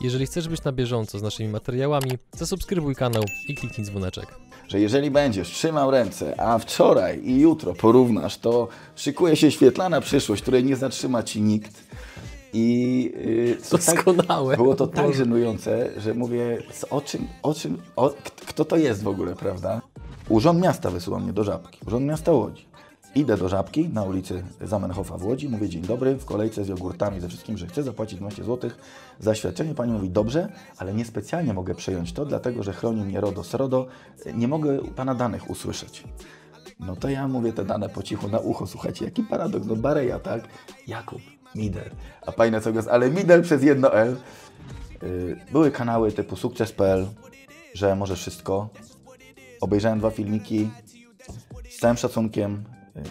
[0.00, 4.26] Jeżeli chcesz być na bieżąco z naszymi materiałami, zasubskrybuj kanał i kliknij dzwoneczek.
[4.68, 10.42] że jeżeli będziesz trzymał ręce, a wczoraj i jutro porównasz, to szykuje się świetlana przyszłość,
[10.42, 11.72] której nie zatrzyma ci nikt.
[12.52, 14.56] I yy, Doskonałe.
[14.56, 18.14] było to tak żenujące, że mówię, z o czym, o czym, o,
[18.46, 19.80] kto to jest w ogóle, prawda?
[20.28, 22.67] Urząd Miasta wysyła mnie do Żabki, Urząd Miasta Łodzi.
[23.14, 27.20] Idę do Żabki na ulicy Zamenhofa w Łodzi, mówię dzień dobry, w kolejce z jogurtami,
[27.20, 28.70] ze wszystkim, że chcę zapłacić 12 zł
[29.20, 29.74] za świadczenie.
[29.74, 30.48] Pani mówi dobrze,
[30.78, 33.86] ale niespecjalnie mogę przejąć to, dlatego że chroni mnie RODO z RODO,
[34.34, 36.04] nie mogę Pana danych usłyszeć.
[36.80, 40.18] No to ja mówię te dane po cichu na ucho, słuchajcie, jaki paradoks, no Bareja,
[40.18, 40.42] tak?
[40.86, 41.20] Jakub,
[41.54, 41.90] Mider,
[42.26, 44.16] a Pani na co głos, ale Mider przez jedno L.
[45.02, 47.06] Yy, Były kanały typu sukces.pl,
[47.74, 48.68] że może wszystko.
[49.60, 50.70] Obejrzałem dwa filmiki
[51.70, 52.64] z całym szacunkiem.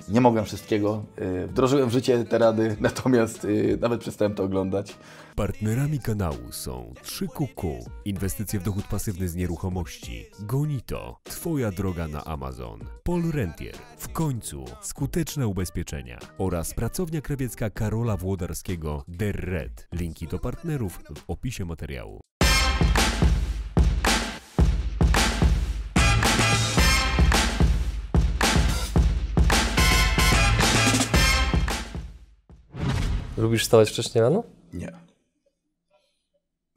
[0.09, 1.05] Nie mogłem wszystkiego.
[1.17, 4.95] yy, Wdrożyłem w życie te rady, natomiast yy, nawet przestałem to oglądać.
[5.35, 12.79] Partnerami kanału są 3QQ, inwestycje w dochód pasywny z nieruchomości, Gonito, Twoja droga na Amazon,
[13.03, 19.87] Pol Rentier, w końcu skuteczne ubezpieczenia oraz pracownia krawiecka Karola Włodarskiego Der Red.
[19.93, 22.19] Linki do partnerów w opisie materiału.
[33.37, 34.43] Lubisz wstawać wcześniej rano?
[34.73, 34.91] Nie.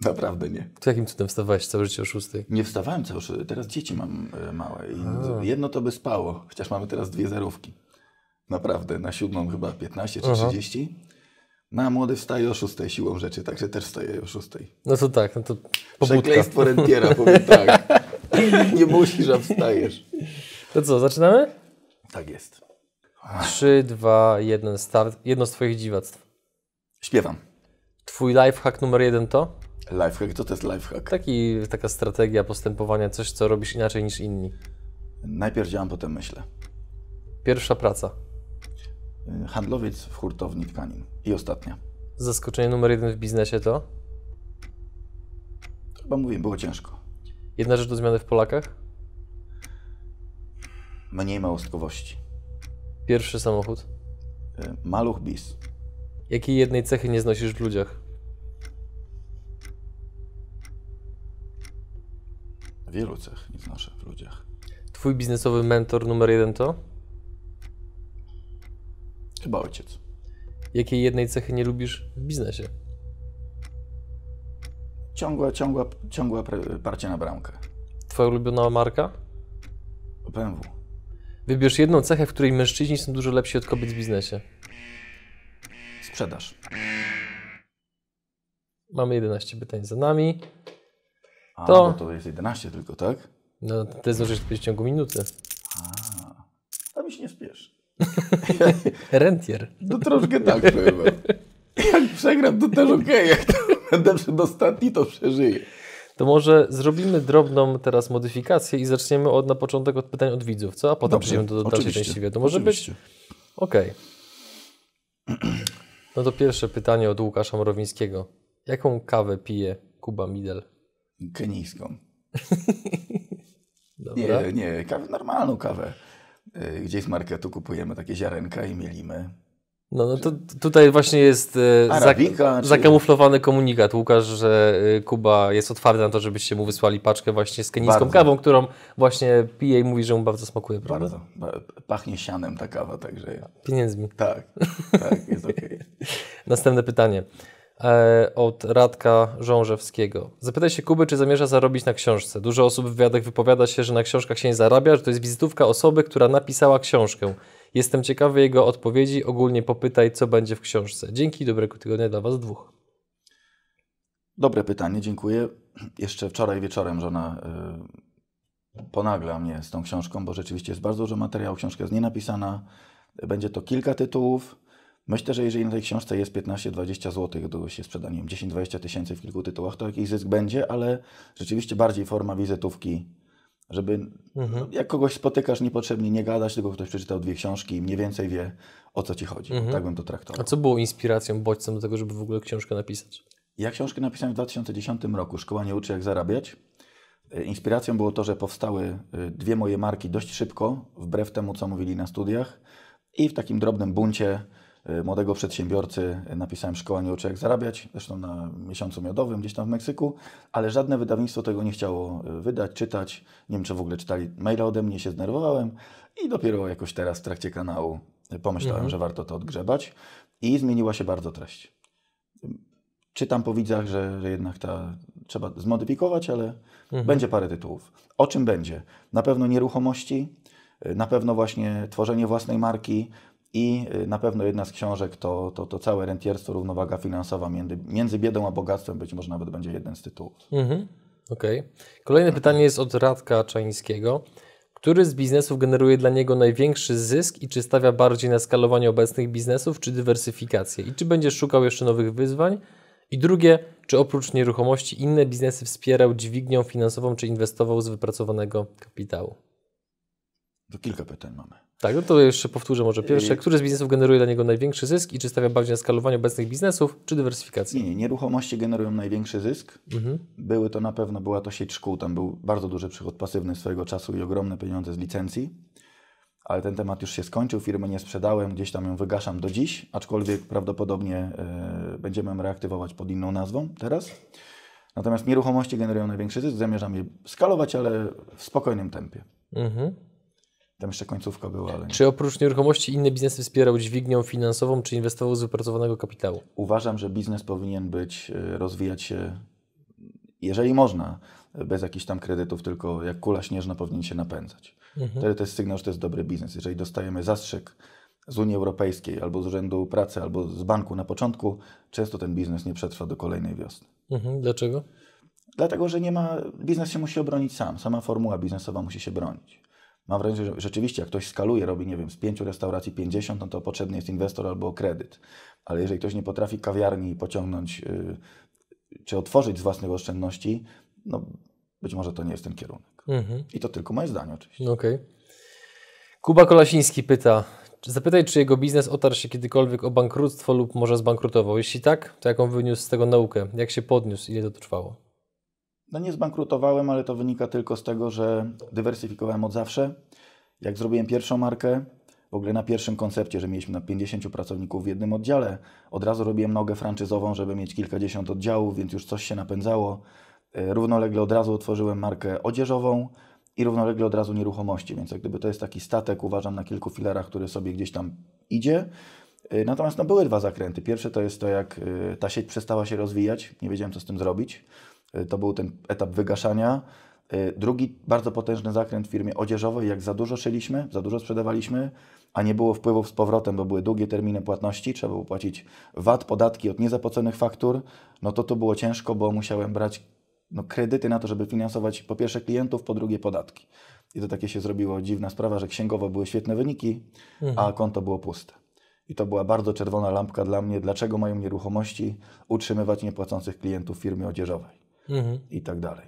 [0.01, 0.69] Naprawdę nie.
[0.81, 2.29] To jakim cudem wstawałeś całe życie o 6?
[2.49, 3.37] Nie wstawałem cały czas.
[3.49, 7.73] Teraz dzieci mam e, małe i jedno to by spało, chociaż mamy teraz dwie zerówki.
[8.51, 10.97] Naprawdę, na siódmą chyba 15 czy 30.
[11.73, 14.49] Na młody wstaje o 6 siłą rzeczy, także też wstaje o 6.
[14.87, 16.23] No to tak, no to pobudka.
[16.23, 17.89] Przekleństwo rentiera, powiem tak.
[18.77, 20.07] Nie musisz, a wstajesz.
[20.75, 21.53] To co, zaczynamy?
[22.13, 22.61] Tak jest.
[23.43, 25.19] 3, 2, 1, start.
[25.25, 26.20] Jedno z Twoich dziwactw.
[27.01, 27.37] Śpiewam.
[28.05, 29.57] Twój lifehack numer jeden to?
[29.91, 31.11] Lifehack, co to jest lifehack?
[31.11, 34.53] Taki, taka strategia postępowania, coś, co robisz inaczej niż inni.
[35.23, 36.43] Najpierw działam, potem myślę.
[37.45, 38.11] Pierwsza praca.
[39.49, 41.05] Handlowiec w hurtowni tkanin.
[41.25, 41.79] I ostatnia.
[42.17, 43.89] Zaskoczenie numer jeden w biznesie to?
[46.03, 47.01] Chyba mówię, było ciężko.
[47.59, 48.77] Jedna rzecz do zmiany w Polakach?
[51.13, 52.17] Mniej małostkowości.
[53.07, 53.87] Pierwszy samochód.
[54.59, 55.57] Y, Maluch bis.
[56.31, 58.01] Jakiej jednej cechy nie znosisz w ludziach?
[62.91, 64.47] Wielu cech nie znoszę w ludziach.
[64.93, 66.75] Twój biznesowy mentor numer jeden to?
[69.43, 69.99] Chyba ojciec.
[70.75, 72.65] Jakiej jednej cechy nie lubisz w biznesie?
[75.15, 76.45] Ciągła, ciągła, ciągła
[76.83, 77.53] parcie na bramkę.
[78.09, 79.13] Twoja ulubiona marka?
[80.33, 80.61] BMW.
[81.47, 84.41] Wybierz jedną cechę, w której mężczyźni są dużo lepsi od kobiet w biznesie.
[86.21, 86.55] Sprzedaż.
[88.93, 90.39] Mamy 11 pytań za nami.
[91.57, 93.29] A, To- bo to jest 11 tylko, tak?
[93.63, 95.25] No, ty zdążysz odpowiedzieć w ciągu minuty.
[96.97, 97.75] A mi się nie spiesz.
[99.13, 99.71] Rentier.
[99.81, 100.97] No troszkę tak powiem.
[101.93, 103.29] Jak przegram, to też okej.
[103.29, 103.53] Jak to
[103.91, 105.61] będę przedostatni, to przeżyję.
[106.17, 110.75] To może zrobimy drobną teraz modyfikację i zaczniemy od, na początek od pytań od widzów,
[110.75, 110.91] co?
[110.91, 112.41] A potem Dobrze, przejdziemy do, dalszej części wywiadu.
[112.41, 112.91] Może być?
[113.57, 113.93] Okej.
[116.17, 118.29] No to pierwsze pytanie od Łukasza Morowińskiego.
[118.67, 120.63] Jaką kawę pije Kuba Midel?
[121.35, 121.97] Kenijską.
[124.17, 125.93] Nie, nie, kawę, normalną kawę.
[126.57, 129.31] Y, Gdzieś z marketu kupujemy takie ziarenka i mielimy.
[129.93, 131.59] No, no to tutaj właśnie jest
[131.89, 136.65] e, Arabika, czy- zakamuflowany komunikat, Łukasz, że e, Kuba jest otwarty na to, żebyście mu
[136.67, 138.13] wysłali paczkę właśnie z kenijską Bardzo.
[138.13, 138.67] kawą, którą
[138.99, 141.01] właśnie pije i mówi, że mu bardzo smakuje, prawda?
[141.09, 141.21] Bardzo.
[141.37, 144.09] Ba- Pachnie sianem ta kawa, także Pieniędzmi.
[144.17, 144.43] tak,
[144.93, 145.79] tak, jest okej.
[146.47, 147.23] Następne pytanie.
[147.85, 150.31] E, od Radka Żążewskiego.
[150.41, 152.41] Zapytaj się Kuby, czy zamierza zarobić na książce.
[152.41, 155.23] Dużo osób w wywiadach wypowiada się, że na książkach się nie zarabia, że to jest
[155.23, 157.35] wizytówka osoby, która napisała książkę.
[157.75, 159.25] Jestem ciekawy jego odpowiedzi.
[159.25, 161.13] Ogólnie popytaj, co będzie w książce.
[161.13, 162.73] Dzięki, dobrego tygodnia dla Was dwóch.
[164.39, 165.49] Dobre pytanie, dziękuję.
[165.99, 167.41] Jeszcze wczoraj wieczorem żona
[168.77, 171.57] y, ponagla mnie z tą książką, bo rzeczywiście jest bardzo dużo materiału.
[171.57, 172.63] Książka jest nienapisana.
[173.27, 174.57] Będzie to kilka tytułów.
[175.07, 178.79] Myślę, że jeżeli na tej książce jest 15-20 zł, do się sprzeda, nie wiem, 10-20
[178.79, 180.99] tysięcy w kilku tytułach, to jakiś zysk będzie, ale
[181.35, 183.07] rzeczywiście bardziej forma wizytówki,
[183.71, 187.97] żeby no, jak kogoś spotykasz niepotrzebnie nie gadać, tylko ktoś przeczytał dwie książki i mniej
[187.97, 188.57] więcej wie,
[188.95, 189.53] o co ci chodzi.
[189.73, 190.41] Tak bym to traktował.
[190.41, 193.25] A co było inspiracją, bodźcem do tego, żeby w ogóle książkę napisać?
[193.59, 195.39] Ja książkę napisałem w 2010 roku.
[195.39, 196.57] Szkoła nie uczy jak zarabiać.
[197.31, 201.69] E, Inspiracją było to, że powstały e, dwie moje marki dość szybko, wbrew temu, co
[201.69, 202.61] mówili na studiach.
[203.19, 204.45] I w takim drobnym buncie
[205.05, 209.67] młodego przedsiębiorcy y, napisałem Szkoła nie uczy jak zarabiać, zresztą na miesiącu miodowym gdzieś tam
[209.67, 210.15] w Meksyku,
[210.53, 213.25] ale żadne wydawnictwo tego nie chciało y, wydać, czytać.
[213.49, 215.71] Nie wiem, czy w ogóle czytali maila ode mnie, się zdenerwowałem
[216.25, 218.01] i dopiero jakoś teraz w trakcie kanału
[218.33, 219.95] y, pomyślałem, że warto to odgrzebać
[220.43, 221.73] i zmieniła się bardzo treść.
[223.13, 224.97] Czytam po widzach, że, że jednak ta
[225.27, 226.55] trzeba zmodyfikować, ale
[227.05, 227.93] będzie parę tytułów.
[228.19, 228.83] O czym będzie?
[229.13, 230.37] Na pewno nieruchomości,
[230.87, 233.11] y, na pewno właśnie tworzenie własnej marki
[233.53, 237.79] i y, na pewno jedna z książek to, to, to całe rentierstwo, równowaga finansowa między,
[237.87, 240.33] między biedą a bogactwem, być może nawet będzie jeden z tytułów.
[240.53, 240.89] Mhm.
[241.31, 241.63] Okej.
[242.05, 244.25] Kolejne pytanie jest od Radka Czańskiego.
[244.75, 249.31] Który z biznesów generuje dla niego największy zysk i czy stawia bardziej na skalowanie obecnych
[249.31, 250.85] biznesów, czy dywersyfikację?
[250.85, 252.59] I czy będziesz szukał jeszcze nowych wyzwań?
[253.11, 259.35] I drugie, czy oprócz nieruchomości inne biznesy wspierał dźwignią finansową, czy inwestował z wypracowanego kapitału?
[260.73, 261.70] To kilka pytań mamy.
[261.81, 263.33] Tak, no to jeszcze powtórzę może pierwsze.
[263.33, 263.37] Yy.
[263.37, 266.49] Który z biznesów generuje dla niego największy zysk i czy stawia bardziej na skalowanie obecnych
[266.49, 267.83] biznesów, czy dywersyfikację?
[267.83, 269.79] Nie, nie, nieruchomości generują największy zysk.
[269.93, 270.19] Mhm.
[270.39, 273.85] Były to na pewno, była to sieć szkół, tam był bardzo duży przychód pasywny swojego
[273.85, 275.51] czasu i ogromne pieniądze z licencji.
[276.45, 279.87] Ale ten temat już się skończył, firmy nie sprzedałem, gdzieś tam ją wygaszam do dziś,
[279.93, 284.11] aczkolwiek prawdopodobnie e, będziemy ją reaktywować pod inną nazwą teraz.
[284.97, 288.07] Natomiast nieruchomości generują największy zysk, zamierzam je skalować, ale
[288.37, 289.25] w spokojnym tempie.
[289.53, 290.10] Mhm.
[290.81, 291.87] Tam jeszcze końcówka była, ale.
[291.87, 296.43] Czy oprócz nieruchomości inne biznesy wspierał dźwignią finansową, czy inwestował z wypracowanego kapitału?
[296.57, 299.41] Uważam, że biznes powinien być, e, rozwijać się,
[300.43, 301.19] jeżeli można,
[301.55, 304.77] bez jakichś tam kredytów, tylko jak kula śnieżna powinien się napędzać.
[305.11, 306.55] Wtedy to jest sygnał, że to jest dobry biznes.
[306.55, 307.77] Jeżeli dostajemy zastrzyk
[308.29, 311.59] z Unii Europejskiej, albo z Urzędu Pracy, albo z banku na początku,
[311.91, 313.87] często ten biznes nie przetrwa do kolejnej wiosny.
[314.11, 314.41] Mhm.
[314.41, 314.83] Dlaczego?
[315.57, 317.79] Dlatego, że nie ma, biznes się musi obronić sam.
[317.79, 319.61] Sama formuła biznesowa musi się bronić.
[320.09, 323.47] Mam wrażenie, że rzeczywiście jak ktoś skaluje, robi, nie wiem, z pięciu restauracji 50, no
[323.47, 325.21] to potrzebny jest inwestor albo kredyt.
[325.65, 328.17] Ale jeżeli ktoś nie potrafi kawiarni pociągnąć, yy,
[329.05, 330.65] czy otworzyć z własnych oszczędności,
[331.07, 331.27] no
[331.83, 333.03] być może to nie jest ten kierunek.
[333.09, 333.45] Mhm.
[333.55, 334.71] I to tylko moje zdanie oczywiście.
[334.71, 334.99] Okej.
[336.21, 337.45] Kuba Kolasiński pyta,
[337.87, 341.59] zapytaj, czy jego biznes otarł się kiedykolwiek o bankructwo lub może zbankrutował.
[341.59, 343.47] Jeśli tak, to jaką wyniósł z tego naukę?
[343.55, 344.33] Jak się podniósł?
[344.33, 345.10] Ile to trwało?
[345.93, 349.95] No nie zbankrutowałem, ale to wynika tylko z tego, że dywersyfikowałem od zawsze.
[350.61, 351.85] Jak zrobiłem pierwszą markę,
[352.31, 355.59] w ogóle na pierwszym koncepcie, że mieliśmy na 50 pracowników w jednym oddziale,
[355.91, 360.01] od razu robiłem nogę franczyzową, żeby mieć kilkadziesiąt oddziałów, więc już coś się napędzało.
[360.53, 363.09] E, Równolegle od razu otworzyłem markę odzieżową
[363.57, 366.91] i równolegle od razu nieruchomości, więc jak gdyby to jest taki statek, uważam, na kilku
[366.91, 368.17] filarach, który sobie gdzieś tam
[368.51, 368.89] idzie.
[369.51, 370.83] E, Natomiast no, były dwa zakręty.
[370.83, 371.81] Pierwsze to jest to, jak
[372.13, 374.65] e, ta sieć przestała się rozwijać, nie wiedziałem, co z tym zrobić.
[375.13, 376.83] E, To był ten etap wygaszania.
[377.29, 381.91] E, Drugi bardzo potężny zakręt w firmie odzieżowej, jak za dużo szyliśmy, za dużo sprzedawaliśmy,
[382.33, 385.65] a nie było wpływów z powrotem, bo były długie terminy płatności, trzeba było płacić
[385.95, 387.83] VAT, podatki od niezapłaconych faktur,
[388.23, 390.05] no to to było ciężko, bo musiałem brać
[390.51, 393.67] no, kredyty na to, żeby finansować po pierwsze klientów, po drugie podatki.
[394.15, 397.03] I to takie się zrobiło dziwna sprawa, że księgowo były świetne wyniki,
[397.57, 398.55] a konto było puste.
[399.09, 402.17] I to była bardzo czerwona lampka dla mnie, dlaczego mają nieruchomości
[402.49, 404.80] utrzymywać niepłacących klientów w firmie odzieżowej
[405.11, 405.39] Mhm.
[405.51, 406.07] i tak dalej.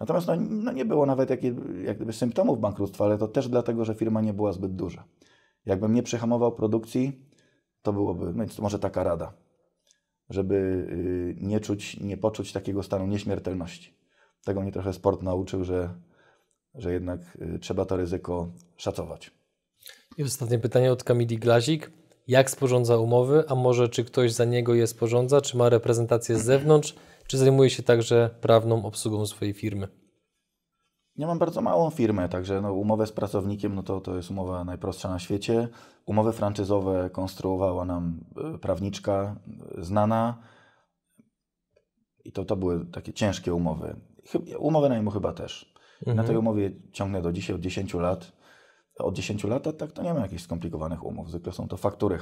[0.00, 1.54] Natomiast no, no nie było nawet jakie,
[1.84, 5.04] jak gdyby symptomów bankructwa, ale to też dlatego, że firma nie była zbyt duża.
[5.66, 7.26] Jakbym nie przehamował produkcji,
[7.82, 9.32] to byłoby, no więc może taka rada,
[10.30, 13.94] żeby y, nie czuć, nie poczuć takiego stanu nieśmiertelności.
[14.44, 15.94] Tego mnie trochę sport nauczył, że,
[16.74, 17.20] że jednak
[17.54, 19.30] y, trzeba to ryzyko szacować.
[20.18, 21.90] I ostatnie pytanie od Kamili Glazik.
[22.28, 26.44] Jak sporządza umowy, a może czy ktoś za niego je sporządza, czy ma reprezentację z
[26.44, 26.94] zewnątrz,
[27.30, 29.88] czy zajmuje się także prawną obsługą swojej firmy?
[31.16, 34.64] Ja mam bardzo małą firmę, także no, umowę z pracownikiem no to, to jest umowa
[34.64, 35.68] najprostsza na świecie.
[36.06, 39.36] Umowy franczyzowe konstruowała nam y, prawniczka
[39.78, 40.42] y, znana
[42.24, 44.00] i to, to były takie ciężkie umowy.
[44.58, 45.74] Umowę najmu chyba też.
[46.06, 48.32] Na tej umowie ciągnę do dzisiaj od 10 lat.
[48.98, 51.30] Od 10 lat tak to nie ma jakichś skomplikowanych umów.
[51.30, 52.18] Zwykle są to faktury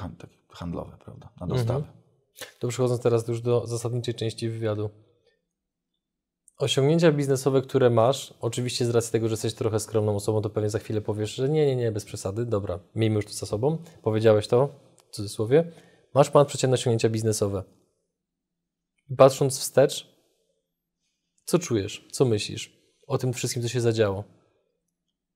[0.51, 2.08] handlowe, prawda, na dostawę.
[2.59, 4.91] To przechodząc teraz już do zasadniczej części wywiadu.
[6.59, 10.71] Osiągnięcia biznesowe, które masz, oczywiście z racji tego, że jesteś trochę skromną osobą, to pewnie
[10.71, 13.79] za chwilę powiesz, że nie, nie, nie, bez przesady, dobra, miejmy już to za sobą.
[14.03, 15.73] Powiedziałeś to, w cudzysłowie.
[16.15, 17.65] Masz ponad przeciętne osiągnięcia biznesowe.
[19.17, 20.07] Patrząc wstecz,
[21.45, 24.25] co czujesz, co myślisz o tym wszystkim, co się zadziało?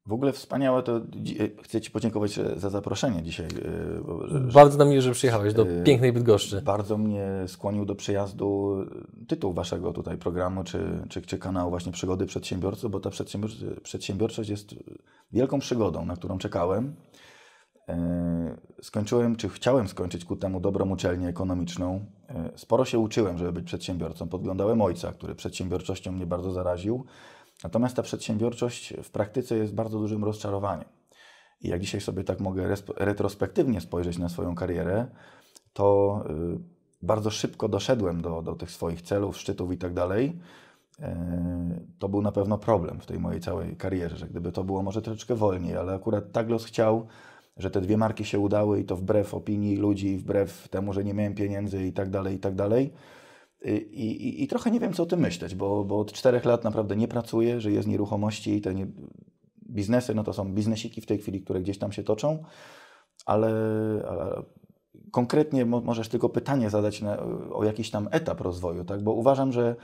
[0.06, 1.00] W ogóle wspaniałe to.
[1.00, 3.46] dzi- Chcę Ci podziękować e, za zaproszenie dzisiaj.
[3.46, 6.62] e, Bardzo nam miło, że przyjechałeś do pięknej Bydgoszczy.
[6.62, 8.76] Bardzo mnie skłonił do przyjazdu
[9.28, 14.50] tytuł waszego tutaj programu, czy, czy, czy kanału właśnie Przygody Przedsiębiorców, bo ta przedsiębior- przedsiębiorczość
[14.50, 14.74] jest
[15.32, 16.94] wielką przygodą, na którą czekałem.
[17.88, 22.04] E, skończyłem, czy chciałem skończyć ku temu dobrą uczelnię ekonomiczną.
[22.28, 24.28] E, sporo się uczyłem, żeby być przedsiębiorcą.
[24.28, 27.04] Podglądałem ojca, który przedsiębiorczością mnie bardzo zaraził.
[27.64, 30.88] Natomiast ta przedsiębiorczość w praktyce jest bardzo dużym rozczarowaniem.
[31.60, 35.06] I jak dzisiaj sobie tak mogę retrospektywnie spojrzeć na swoją karierę,
[35.72, 36.58] to y,
[37.02, 40.38] bardzo szybko doszedłem do, do tych swoich celów, szczytów i tak dalej.
[41.00, 41.16] E,
[41.98, 45.02] to był na pewno problem w tej mojej całej karierze, że gdyby to było może
[45.02, 47.06] troszeczkę wolniej, ale akurat tak los chciał,
[47.56, 51.14] że te dwie marki się udały i to wbrew opinii ludzi, wbrew temu, że nie
[51.14, 52.92] miałem pieniędzy i tak dalej, i tak dalej.
[53.64, 56.64] I, i, i trochę nie wiem, co o tym myśleć, bo, bo od czterech lat
[56.64, 58.86] naprawdę nie pracuję, żyję z nieruchomości i te nie,
[59.70, 62.44] biznesy, no to są biznesiki w tej chwili, które gdzieś tam się toczą,
[63.26, 63.48] ale,
[64.08, 64.42] ale
[65.10, 67.18] konkretnie możesz tylko pytanie zadać na,
[67.52, 69.02] o jakiś tam etap rozwoju, tak?
[69.02, 69.76] bo uważam, że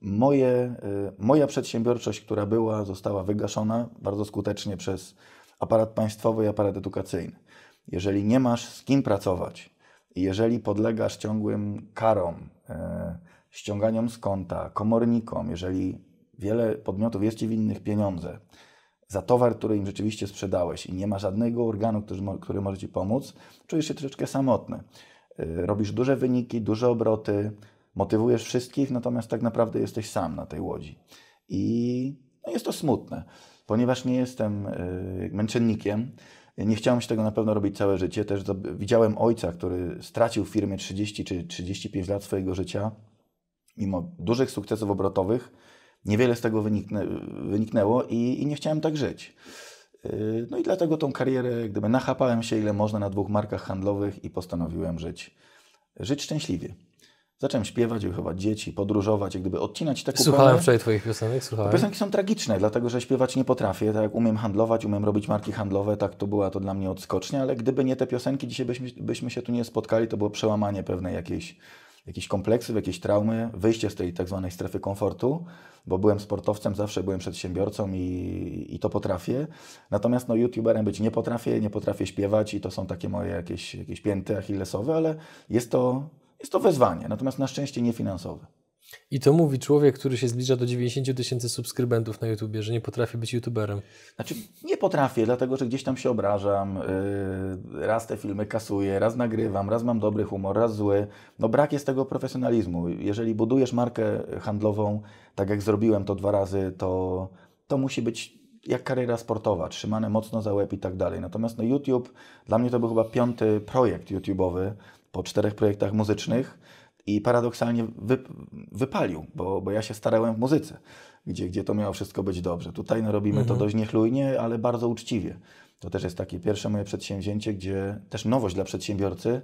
[0.00, 5.14] moje, y, moja przedsiębiorczość, która była, została wygaszona bardzo skutecznie przez
[5.58, 7.36] aparat państwowy i aparat edukacyjny.
[7.88, 9.73] Jeżeli nie masz z kim pracować
[10.22, 12.34] jeżeli podlegasz ciągłym karom,
[12.68, 13.18] e,
[13.50, 15.98] ściąganiom z konta, komornikom, jeżeli
[16.38, 18.38] wiele podmiotów jest Ci winnych pieniądze
[19.08, 22.88] za towar, który im rzeczywiście sprzedałeś i nie ma żadnego organu, który, który może Ci
[22.88, 23.34] pomóc,
[23.66, 24.82] czujesz się troszeczkę samotny.
[25.38, 27.52] E, robisz duże wyniki, duże obroty,
[27.94, 30.98] motywujesz wszystkich, natomiast tak naprawdę jesteś sam na tej łodzi.
[31.48, 33.24] I no jest to smutne
[33.66, 36.12] ponieważ nie jestem y, męczennikiem.
[36.58, 38.24] Nie chciałem się tego na pewno robić całe życie.
[38.24, 38.42] Też
[38.74, 42.90] widziałem ojca, który stracił w firmie 30 czy 35 lat swojego życia,
[43.76, 45.52] mimo dużych sukcesów obrotowych.
[46.04, 47.06] Niewiele z tego wyniknę,
[47.50, 49.36] wyniknęło i, i nie chciałem tak żyć.
[50.06, 54.24] Y, no i dlatego tą karierę, gdyby nachapałem się ile można na dwóch markach handlowych
[54.24, 55.34] i postanowiłem żyć,
[56.00, 56.74] żyć szczęśliwie.
[57.44, 60.24] Zacząłem śpiewać, wychować dzieci, podróżować, jak gdyby odcinać te kupony.
[60.24, 61.72] Słuchałem wczoraj Twoich piosenek, słuchałem.
[61.72, 63.92] Piosenki są tragiczne, dlatego że śpiewać nie potrafię.
[63.92, 67.42] Tak jak umiem handlować, umiem robić marki handlowe, tak to była to dla mnie odskocznia,
[67.42, 70.82] ale gdyby nie te piosenki, dzisiaj byśmy, byśmy się tu nie spotkali, to było przełamanie
[70.82, 71.56] pewnej jakiejś,
[72.06, 75.44] jakichś kompleksów, jakiejś traumy, wyjście z tej tak zwanej strefy komfortu,
[75.86, 79.46] bo byłem sportowcem, zawsze byłem przedsiębiorcą i, i to potrafię.
[79.90, 83.74] Natomiast no, youtuberem być nie potrafię, nie potrafię śpiewać i to są takie moje jakieś,
[83.74, 85.14] jakieś pięty achillesowe, ale
[85.50, 86.08] jest to
[86.40, 88.46] jest to wezwanie, natomiast na szczęście nie finansowe.
[89.10, 92.80] I to mówi człowiek, który się zbliża do 90 tysięcy subskrybentów na YouTubie, że nie
[92.80, 93.80] potrafi być YouTuberem.
[94.16, 96.78] Znaczy, nie potrafię, dlatego że gdzieś tam się obrażam,
[97.74, 101.06] yy, raz te filmy kasuję, raz nagrywam, raz mam dobry humor, raz zły.
[101.38, 102.88] No brak jest tego profesjonalizmu.
[102.88, 104.04] Jeżeli budujesz markę
[104.40, 105.02] handlową,
[105.34, 107.28] tak jak zrobiłem to dwa razy, to,
[107.66, 111.20] to musi być jak kariera sportowa, trzymane mocno za łeb i tak dalej.
[111.20, 112.12] Natomiast no YouTube,
[112.46, 114.72] dla mnie to był chyba piąty projekt YouTube'owy,
[115.14, 116.58] po czterech projektach muzycznych
[117.06, 118.18] i paradoksalnie wy,
[118.72, 120.78] wypalił, bo, bo ja się starałem w muzyce,
[121.26, 122.72] gdzie, gdzie to miało wszystko być dobrze.
[122.72, 123.58] Tutaj no, robimy mhm.
[123.58, 125.38] to dość niechlujnie, ale bardzo uczciwie.
[125.80, 129.42] To też jest takie pierwsze moje przedsięwzięcie, gdzie też nowość dla przedsiębiorcy,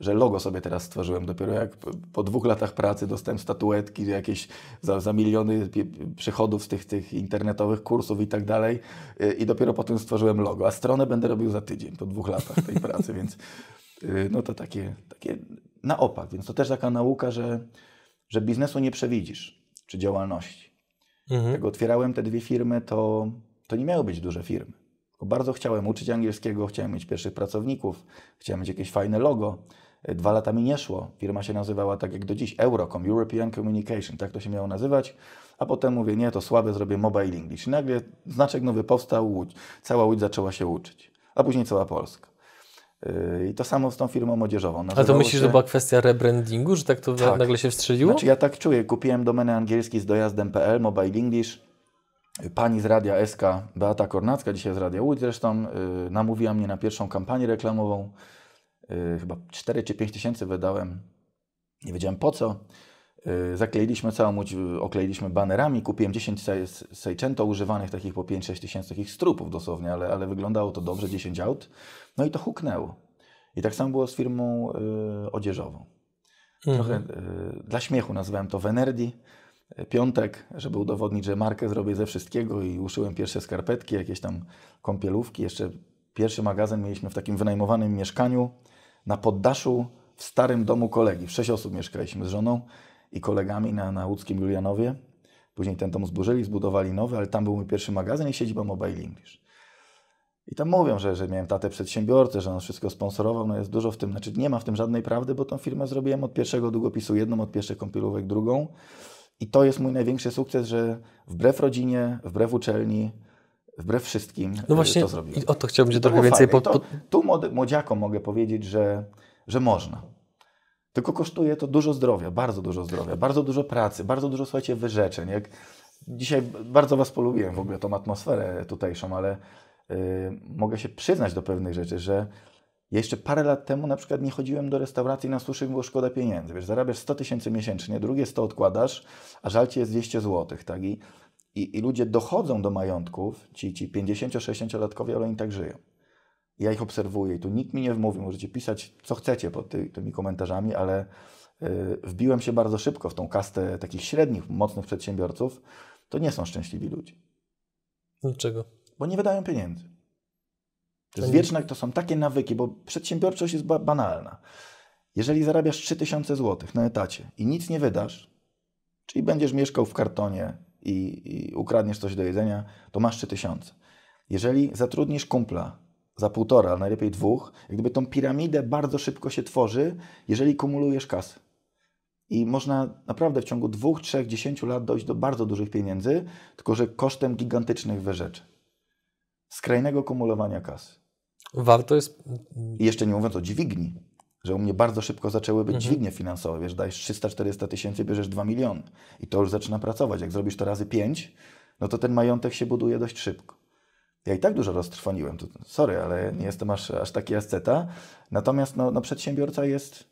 [0.00, 1.26] że logo sobie teraz stworzyłem.
[1.26, 1.76] Dopiero jak
[2.12, 4.48] po dwóch latach pracy dostałem statuetki, jakieś
[4.80, 5.68] za, za miliony
[6.16, 8.80] przychodów z tych, tych internetowych kursów i tak dalej.
[9.20, 10.66] Y, I dopiero potem stworzyłem logo.
[10.66, 13.36] A stronę będę robił za tydzień, po dwóch latach tej pracy, więc
[14.30, 15.38] no to takie, takie
[15.82, 16.30] na opak.
[16.30, 17.60] Więc to też taka nauka, że,
[18.28, 20.72] że biznesu nie przewidzisz, czy działalności.
[21.30, 21.52] Mhm.
[21.52, 23.30] Jak otwierałem te dwie firmy, to,
[23.66, 24.72] to nie miały być duże firmy.
[25.20, 28.06] Bo bardzo chciałem uczyć angielskiego, chciałem mieć pierwszych pracowników,
[28.38, 29.58] chciałem mieć jakieś fajne logo.
[30.08, 31.10] Y, dwa lata mi nie szło.
[31.18, 35.16] Firma się nazywała tak jak do dziś Eurocom, European Communication, tak to się miało nazywać.
[35.58, 37.66] A potem mówię, nie, to słabe, zrobię mobile English.
[37.66, 39.54] I nagle znaczek nowy powstał, Łódź.
[39.82, 41.12] Cała Łódź zaczęła się uczyć.
[41.34, 42.31] A później cała Polska.
[43.06, 44.86] Yy, I to samo z tą firmą młodzieżową.
[44.96, 45.38] A to myślisz, się...
[45.38, 47.38] że była kwestia rebrandingu, że tak to tak.
[47.38, 48.12] nagle się wstrzeliło?
[48.12, 48.84] Znaczy ja tak czuję.
[48.84, 51.62] Kupiłem domenę angielski z dojazdem.pl, Mobile English.
[52.54, 53.42] Pani z Radia SK,
[53.76, 58.12] Beata Kornacka, dzisiaj z Radia Łódź zresztą, yy, namówiła mnie na pierwszą kampanię reklamową.
[58.88, 61.00] Yy, chyba 4 czy 5 tysięcy wydałem.
[61.84, 62.56] Nie wiedziałem po co.
[63.26, 65.82] Yy, zakleiliśmy całą łódź, okleiliśmy banerami.
[65.82, 66.40] Kupiłem 10
[66.92, 71.40] Seicento używanych, takich po 5-6 tysięcy, takich strupów dosłownie, ale, ale wyglądało to dobrze, 10
[71.40, 71.70] aut.
[72.16, 72.96] No i to huknęło.
[73.56, 74.72] I tak samo było z firmą
[75.26, 75.86] y, odzieżową.
[76.62, 77.02] Trochę y,
[77.68, 79.12] dla śmiechu nazwałem to Venerdi.
[79.88, 84.44] Piątek, żeby udowodnić, że markę zrobię ze wszystkiego i uszyłem pierwsze skarpetki, jakieś tam
[84.82, 85.42] kąpielówki.
[85.42, 85.70] Jeszcze
[86.14, 88.50] pierwszy magazyn mieliśmy w takim wynajmowanym mieszkaniu
[89.06, 89.86] na poddaszu
[90.16, 91.26] w starym domu kolegi.
[91.26, 92.60] W sześć osób mieszkaliśmy z żoną
[93.12, 94.94] i kolegami na, na łódzkim Julianowie.
[95.54, 99.04] Później ten dom zburzyli, zbudowali nowy, ale tam był mój pierwszy magazyn i siedziba Mobile
[99.04, 99.42] English.
[100.46, 103.46] I tam mówią, że, że miałem tatę przedsiębiorcę, że on wszystko sponsorował.
[103.46, 105.86] No jest dużo w tym, znaczy nie ma w tym żadnej prawdy, bo tą firmę
[105.86, 108.68] zrobiłem od pierwszego długopisu jedną, od pierwszych kąpielówek drugą.
[109.40, 113.12] I to jest mój największy sukces, że wbrew rodzinie, wbrew uczelni,
[113.78, 115.42] wbrew wszystkim No właśnie, to zrobiłem.
[115.42, 116.64] i o to chciałbym się trochę więcej I pod...
[116.64, 119.04] to, Tu młodziakom mogę powiedzieć, że,
[119.46, 120.02] że można.
[120.92, 125.28] Tylko kosztuje to dużo zdrowia, bardzo dużo zdrowia, bardzo dużo pracy, bardzo dużo, słuchajcie, wyrzeczeń.
[125.28, 125.48] Jak
[126.08, 129.36] dzisiaj bardzo Was polubiłem w ogóle tą atmosferę tutejszą, ale
[129.88, 129.96] yy,
[130.56, 132.26] mogę się przyznać do pewnych rzeczy, że
[132.90, 136.10] ja jeszcze parę lat temu na przykład nie chodziłem do restauracji na suszy, bo szkoda
[136.10, 136.54] pieniędzy.
[136.54, 139.04] Wiesz, zarabiasz 100 tysięcy miesięcznie, drugie 100 odkładasz,
[139.42, 140.84] a żal Ci jest 200 zł, tak?
[140.84, 140.98] I,
[141.54, 145.78] i, I ludzie dochodzą do majątków, ci, ci 50-60-latkowie, ale oni tak żyją.
[146.62, 149.90] Ja ich obserwuję i tu nikt mi nie wmówił, możecie pisać co chcecie pod ty,
[149.90, 151.06] tymi komentarzami, ale
[151.62, 155.62] y, wbiłem się bardzo szybko w tą kastę takich średnich, mocnych przedsiębiorców.
[156.08, 157.14] To nie są szczęśliwi ludzie,
[158.22, 158.64] Dlaczego?
[158.98, 159.84] bo nie wydają pieniędzy.
[161.14, 164.38] To jest wieczne, to są takie nawyki, bo przedsiębiorczość jest ba banalna.
[165.16, 168.30] Jeżeli zarabiasz 3000 zł na etacie i nic nie wydasz,
[169.06, 173.74] czyli będziesz mieszkał w kartonie i, i ukradniesz coś do jedzenia, to masz 3000.
[174.30, 175.78] Jeżeli zatrudnisz kumpla
[176.22, 179.96] za półtora, a najlepiej dwóch, jak gdyby tą piramidę bardzo szybko się tworzy,
[180.28, 181.40] jeżeli kumulujesz kasę.
[182.30, 186.24] I można naprawdę w ciągu dwóch, trzech, dziesięciu lat dojść do bardzo dużych pieniędzy,
[186.56, 188.46] tylko że kosztem gigantycznych wyrzeczeń.
[189.48, 190.94] Skrajnego kumulowania kasy.
[191.54, 192.22] Warto jest...
[192.78, 193.94] I jeszcze nie mówiąc o dźwigni,
[194.44, 195.80] że u mnie bardzo szybko zaczęły być Mhm.
[195.82, 196.60] dźwignie finansowe.
[196.60, 198.82] Wiesz, dajesz 300-400 tysięcy, bierzesz 2 miliony.
[199.20, 200.20] I to już zaczyna pracować.
[200.20, 201.34] Jak zrobisz to razy 5,
[201.80, 203.61] no to ten majątek się buduje dość szybko.
[204.26, 205.38] Ja i tak dużo roztrwoniłem.
[205.38, 207.86] To, sorry, ale nie jestem aż, aż taki asceta.
[208.30, 210.04] Natomiast no, no przedsiębiorca jest,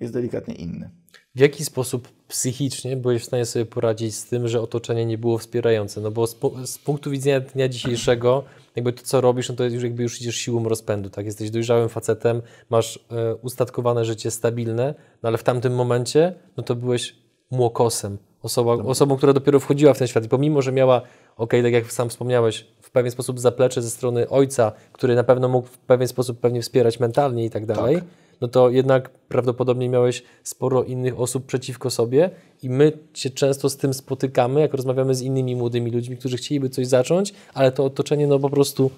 [0.00, 0.90] jest delikatnie inny.
[1.34, 5.38] W jaki sposób psychicznie byłeś w stanie sobie poradzić z tym, że otoczenie nie było
[5.38, 6.00] wspierające?
[6.00, 8.44] No bo z, z punktu widzenia dnia dzisiejszego,
[8.76, 11.26] jakby to, co robisz, no to już jakby już idziesz siłą rozpędu, tak?
[11.26, 16.74] Jesteś dojrzałym facetem, masz e, ustatkowane życie stabilne, no ale w tamtym momencie, no to
[16.74, 17.16] byłeś
[17.50, 21.02] młokosem, osoba, osobą, która dopiero wchodziła w ten świat i pomimo, że miała,
[21.36, 25.48] okej, tak jak sam wspomniałeś, w pewien sposób zaplecze ze strony ojca, który na pewno
[25.48, 28.00] mógł w pewien sposób pewnie wspierać mentalnie i tak dalej,
[28.40, 32.30] no to jednak prawdopodobnie miałeś sporo innych osób przeciwko sobie
[32.62, 36.68] i my się często z tym spotykamy, jak rozmawiamy z innymi młodymi ludźmi, którzy chcieliby
[36.68, 38.90] coś zacząć, ale to otoczenie no po prostu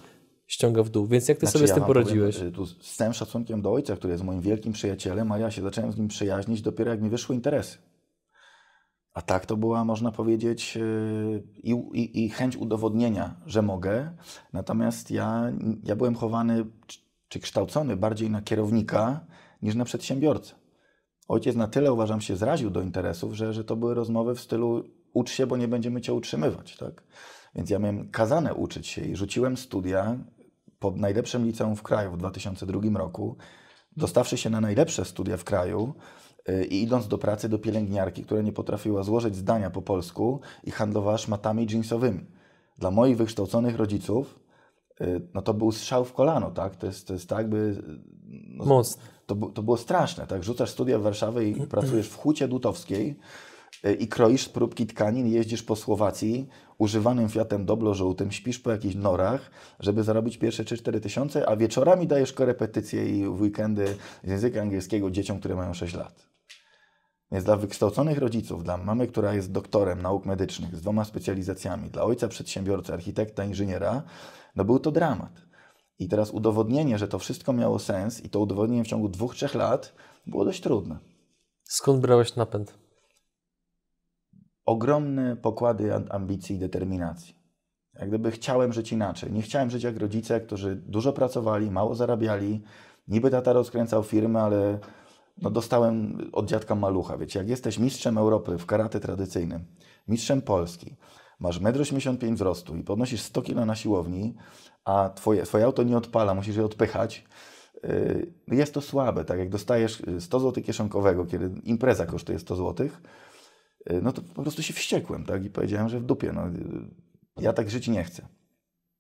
[0.47, 1.07] ściąga w dół.
[1.07, 2.37] Więc jak ty Znaczy, sobie z ja tym wam poradziłeś?
[2.37, 5.51] Powiem, y, tu z całym szacunkiem do ojca, który jest moim wielkim przyjacielem, a ja
[5.51, 7.79] się zacząłem z nim przyjaźnić dopiero jak mi wyszły interesy.
[9.17, 14.11] A tak to była, można powiedzieć, yy, i, i, i chęć udowodnienia, że mogę.
[14.53, 15.53] Natomiast ja,
[15.85, 16.67] ja byłem chowany
[17.29, 19.21] czy, kształcony bardziej na kierownika
[19.63, 20.55] niż na przedsiębiorcę.
[21.29, 24.85] Ojciec na tyle, uważam, się zraził do interesów, że, że to były rozmowy w stylu
[25.13, 26.77] ucz się, bo nie będziemy cię utrzymywać.
[26.77, 27.03] Tak?
[27.55, 30.19] Więc ja miałem kazane uczyć się i rzuciłem studia
[30.79, 33.37] po najlepszym liceum w kraju w 2002 roku,
[33.97, 35.95] dostawszy się na najlepsze studia w kraju
[36.71, 41.19] i idąc do pracy do pielęgniarki, która nie potrafiła złożyć zdania po polsku i handlowała
[41.19, 42.25] szmatami jeansowymi.
[42.79, 44.39] Dla moich wykształconych rodziców
[45.01, 46.77] yy, no to był strzał w kolano, tak?
[46.77, 47.83] To jest, to jest tak, by...
[48.49, 48.65] No,
[49.27, 50.45] to, to było straszne, tak?
[50.45, 53.19] Rzucasz studia w Warszawie i pracujesz w hucie dutowskiej
[53.85, 58.95] y, i kroisz próbki tkanin, jeździsz po Słowacji używanym Fiatem Doblo żółtym, śpisz po jakichś
[58.95, 64.61] norach, żeby zarobić pierwsze 3-4 tysiące, a wieczorami dajesz korepetycje i w weekendy z języka
[64.61, 66.36] angielskiego dzieciom, które mają 6 lat.
[67.33, 72.03] Więc dla wykształconych rodziców, dla mamy, która jest doktorem nauk medycznych z dwoma specjalizacjami, dla
[72.03, 74.03] ojca przedsiębiorcy, architekta, inżyniera,
[74.57, 75.33] no był to dramat.
[75.99, 79.55] I teraz udowodnienie, że to wszystko miało sens i to udowodnienie w ciągu dwóch, trzech
[79.55, 79.95] lat
[80.27, 80.99] było dość trudne.
[81.65, 82.75] Skąd brałeś napęd?
[84.65, 87.35] Ogromne pokłady am- ambicji i determinacji.
[87.95, 89.33] Jak gdyby chciałem żyć inaczej.
[89.33, 92.63] Nie chciałem żyć jak rodzice, którzy dużo pracowali, mało zarabiali.
[93.09, 94.79] Niby tata rozkręcał firmy, ale
[95.43, 97.19] no dostałem od dziadka malucha.
[97.19, 99.65] Wiecie, jak jesteś mistrzem Europy w karate tradycyjnym,
[100.09, 100.97] mistrzem Polski,
[101.41, 104.35] masz 1,85 m wzrostu i podnosisz 100 kg na siłowni,
[104.85, 107.25] a twoje, twoje auto nie odpala, musisz je odpychać,
[107.83, 109.25] yy, no jest to słabe.
[109.25, 112.89] Tak jak dostajesz y, 100 zł kieszonkowego, kiedy impreza kosztuje 100 zł,
[113.91, 115.45] yy, no to po prostu się wściekłem tak?
[115.45, 116.33] i powiedziałem, że w dupie.
[116.33, 118.29] No, yy, ja tak żyć nie chcę.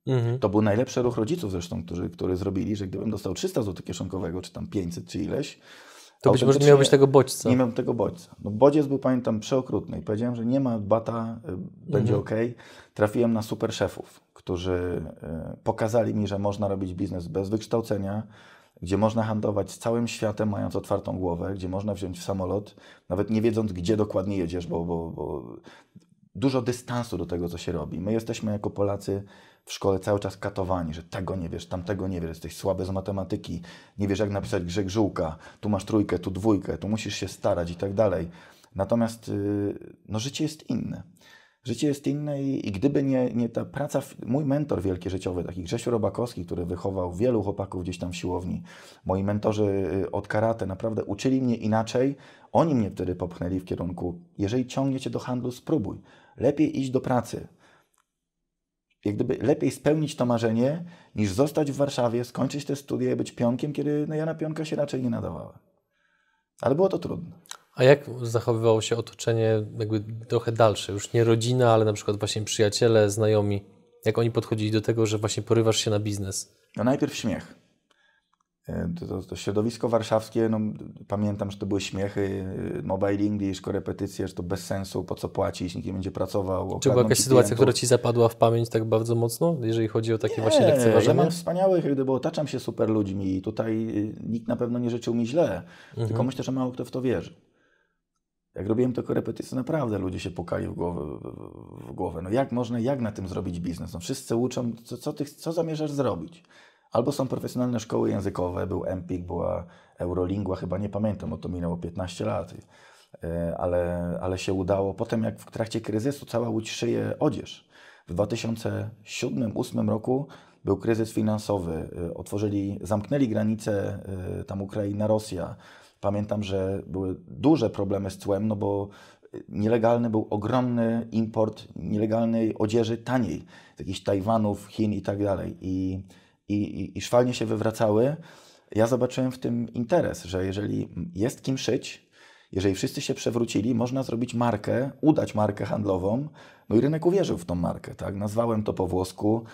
[0.07, 0.38] Mhm.
[0.38, 4.42] To był najlepszy ruch rodziców zresztą, którzy, który zrobili, że gdybym dostał 300 zł kieszonkowego,
[4.42, 5.61] czy tam 500, czy ileś,
[6.22, 7.48] To być może miałbyś tego bodźca.
[7.50, 8.35] Nie miałem tego bodźca.
[8.44, 12.31] No, bodziec był, pamiętam, przeokrutny i powiedziałem, że nie ma bata, y, będzie ok.
[12.94, 15.02] Trafiłem na super szefów, którzy
[15.55, 18.22] y, pokazali mi, że można robić biznes bez wykształcenia,
[18.83, 22.76] gdzie można handlować z całym światem, mając otwartą głowę, gdzie można wziąć w samolot,
[23.09, 25.57] nawet nie wiedząc, gdzie dokładnie jedziesz, bo, bo, bo
[26.35, 28.00] dużo dystansu do tego, co się robi.
[28.00, 29.22] My jesteśmy jako Polacy
[29.66, 32.90] w szkole cały czas katowani, że tego nie wiesz, tamtego nie wiesz, jesteś słaby z
[32.90, 33.62] matematyki,
[33.98, 37.70] nie wiesz jak napisać grzeg żółka, tu masz trójkę, tu dwójkę, tu musisz się starać
[37.70, 38.29] i tak dalej.
[38.74, 41.02] Natomiast yy, no, życie jest inne.
[41.64, 45.62] Życie jest inne i, i gdyby nie, nie ta praca, mój mentor wielki życiowy, taki
[45.62, 48.62] Grzesiu Robakowski, który wychował wielu chłopaków gdzieś tam w siłowni,
[49.05, 49.64] moi mentorzy
[50.05, 52.16] y, od karate naprawdę uczyli mnie inaczej,
[52.52, 56.00] oni mnie wtedy popchnęli w kierunku, jeżeli ciągniecie do handlu, spróbuj.
[56.37, 57.48] Lepiej iść do pracy.
[59.07, 63.33] Jak gdyby lepiej spełnić to marzenie, niż zostać w Warszawie, skończyć te studia i być
[63.33, 65.59] pionkiem, kiedy no ja na pionka się raczej nie nadawałem.
[66.61, 67.31] Ale było to trudne.
[67.75, 70.92] A jak zachowywało się otoczenie jakby trochę dalsze?
[70.92, 73.64] Już nie rodzina, ale na przykład właśnie przyjaciele, znajomi.
[74.05, 76.57] Jak oni podchodzili do tego, że właśnie porywasz się na biznes?
[76.77, 77.65] No najpierw śmiech.
[78.68, 80.61] E, to, to, środowisko warszawskie, no,
[81.09, 82.44] pamiętam, że to były śmiechy,
[82.79, 86.81] e, mobile English, korepetycje, że to bez sensu, po co płacić, nikt nie będzie pracował.
[86.81, 90.18] Czy była jakaś sytuacja, która Ci zapadła w pamięć tak bardzo mocno, jeżeli chodzi o
[90.18, 91.09] takie nie, właśnie lekceważenie?
[91.09, 94.90] ja mam wspaniałych, gdyby otaczam się super ludźmi i tutaj e, nikt na pewno nie
[94.90, 96.09] życzył mi źle, mhm.
[96.09, 97.35] tylko myślę, że mało kto w to wierzy.
[98.55, 101.18] Jak robiłem te korepetycje, naprawdę ludzie się pukali w głowę,
[101.88, 102.22] w głowę.
[102.22, 103.92] No jak można, jak na tym zrobić biznes?
[103.92, 106.42] No wszyscy uczą, co, co, ty, co zamierzasz zrobić?
[106.92, 109.66] Albo są profesjonalne szkoły językowe, był Empik, była
[109.99, 112.55] Eurolingua, chyba nie pamiętam, bo to minęło 15 lat,
[113.25, 114.94] e, ale, ale się udało.
[114.94, 117.68] Potem jak w trakcie kryzysu cała Łódź szyje odzież.
[118.09, 120.27] W 2007-2008 roku
[120.64, 123.99] był kryzys finansowy, e, otworzyli, zamknęli granice
[124.40, 125.57] e, tam Ukraina, Rosja.
[126.01, 128.88] Pamiętam, że były duże problemy z cłem, no bo
[129.49, 133.44] nielegalny był ogromny import nielegalnej odzieży taniej,
[133.77, 135.57] z jakichś Tajwanów, Chin i tak dalej.
[135.61, 136.03] I
[136.48, 138.16] i, i, i szwalnie się wywracały,
[138.74, 142.06] ja zobaczyłem w tym interes, że jeżeli jest kim szyć,
[142.52, 146.28] jeżeli wszyscy się przewrócili, można zrobić markę, udać markę handlową,
[146.68, 148.16] no i rynek uwierzył w tą markę, tak?
[148.16, 149.44] Nazwałem to po włosku,